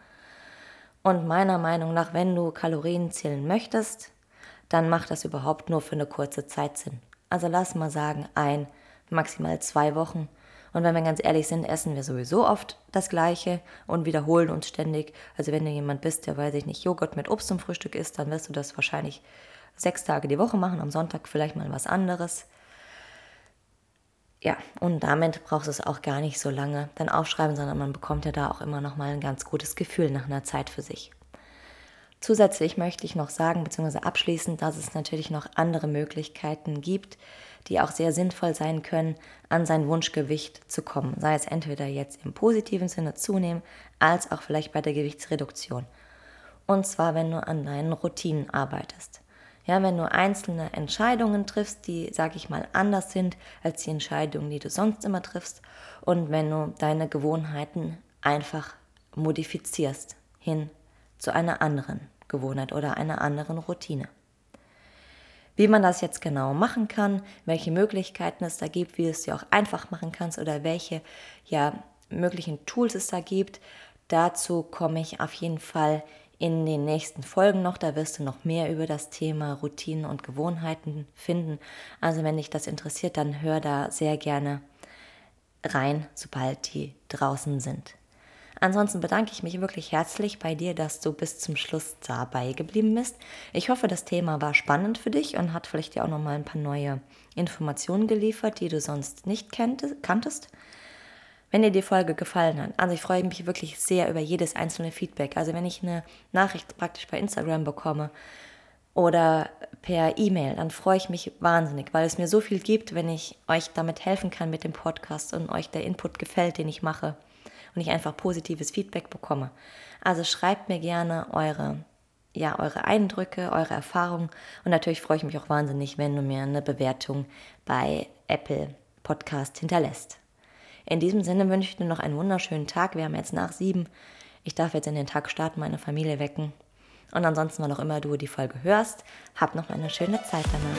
[1.03, 4.11] Und meiner Meinung nach, wenn du Kalorien zählen möchtest,
[4.69, 7.01] dann macht das überhaupt nur für eine kurze Zeit Sinn.
[7.31, 8.67] Also lass mal sagen, ein,
[9.11, 10.29] maximal zwei Wochen.
[10.73, 14.69] Und wenn wir ganz ehrlich sind, essen wir sowieso oft das Gleiche und wiederholen uns
[14.69, 15.15] ständig.
[15.37, 18.19] Also wenn du jemand bist, der, weiß ich nicht, Joghurt mit Obst zum Frühstück isst,
[18.19, 19.23] dann wirst du das wahrscheinlich
[19.77, 22.47] sechs Tage die Woche machen, am Sonntag vielleicht mal was anderes.
[24.41, 27.93] Ja, und damit brauchst du es auch gar nicht so lange dann aufschreiben, sondern man
[27.93, 30.83] bekommt ja da auch immer noch mal ein ganz gutes Gefühl nach einer Zeit für
[30.83, 31.11] sich.
[32.21, 37.17] Zusätzlich möchte ich noch sagen, beziehungsweise abschließend, dass es natürlich noch andere Möglichkeiten gibt,
[37.69, 39.17] die auch sehr sinnvoll sein können,
[39.49, 41.15] an sein Wunschgewicht zu kommen.
[41.19, 43.63] Sei es entweder jetzt im positiven Sinne zunehmen,
[43.99, 45.85] als auch vielleicht bei der Gewichtsreduktion.
[46.67, 49.21] Und zwar, wenn du an deinen Routinen arbeitest.
[49.69, 54.49] Ja, wenn du einzelne Entscheidungen triffst, die, sag ich mal, anders sind als die Entscheidungen,
[54.49, 55.61] die du sonst immer triffst.
[56.01, 58.75] Und wenn du deine Gewohnheiten einfach
[59.15, 60.71] modifizierst hin
[61.19, 64.09] zu einer anderen Gewohnheit oder einer anderen Routine.
[65.55, 69.23] Wie man das jetzt genau machen kann, welche Möglichkeiten es da gibt, wie du es
[69.23, 71.03] dir auch einfach machen kannst oder welche
[71.45, 71.75] ja,
[72.09, 73.61] möglichen Tools es da gibt,
[74.07, 76.03] dazu komme ich auf jeden Fall
[76.39, 77.79] in den nächsten Folgen noch.
[77.79, 81.59] Da wirst du noch mehr über das Thema Routinen und Gewohnheiten finden.
[82.01, 84.61] Also wenn dich das interessiert, dann hör da sehr gerne
[85.65, 87.95] rein, sobald die draußen sind.
[88.61, 92.95] Ansonsten bedanke ich mich wirklich herzlich bei dir, dass du bis zum Schluss dabei geblieben
[92.95, 93.17] bist.
[93.53, 96.35] Ich hoffe, das Thema war spannend für dich und hat vielleicht dir auch noch mal
[96.35, 97.01] ein paar neue
[97.37, 100.49] Informationen geliefert, die du sonst nicht kanntest.
[101.51, 104.93] Wenn dir die Folge gefallen hat, also ich freue mich wirklich sehr über jedes einzelne
[104.93, 105.37] Feedback.
[105.37, 108.11] Also wenn ich eine Nachricht praktisch bei Instagram bekomme
[108.93, 109.49] oder
[109.81, 113.39] per E-Mail, dann freue ich mich wahnsinnig, weil es mir so viel gibt, wenn ich
[113.49, 117.17] euch damit helfen kann mit dem Podcast und euch der Input gefällt, den ich mache
[117.75, 119.51] und ich einfach positives Feedback bekomme.
[120.03, 121.79] Also schreibt mir gerne eure,
[122.35, 124.29] ja, eure Eindrücke, eure Erfahrungen
[124.65, 127.25] und natürlich freue ich mich auch wahnsinnig, wenn du mir eine Bewertung
[127.65, 130.19] bei Apple Podcast hinterlässt.
[130.91, 132.97] In diesem Sinne wünsche ich dir noch einen wunderschönen Tag.
[132.97, 133.91] Wir haben jetzt nach sieben.
[134.43, 136.55] Ich darf jetzt in den Tag starten, meine Familie wecken.
[137.13, 139.05] Und ansonsten, wann auch immer du die Folge hörst,
[139.37, 140.79] hab noch eine schöne Zeit danach.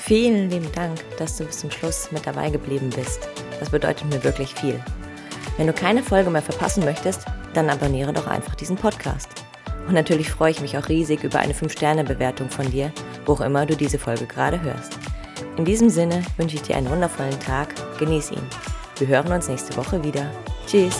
[0.00, 3.28] Vielen lieben Dank, dass du bis zum Schluss mit dabei geblieben bist.
[3.60, 4.82] Das bedeutet mir wirklich viel.
[5.56, 9.28] Wenn du keine Folge mehr verpassen möchtest, dann abonniere doch einfach diesen Podcast.
[9.86, 12.92] Und natürlich freue ich mich auch riesig über eine 5-Sterne-Bewertung von dir,
[13.24, 14.99] wo auch immer du diese Folge gerade hörst.
[15.60, 18.40] In diesem Sinne wünsche ich dir einen wundervollen Tag, genieß ihn.
[18.96, 20.30] Wir hören uns nächste Woche wieder.
[20.66, 20.98] Tschüss!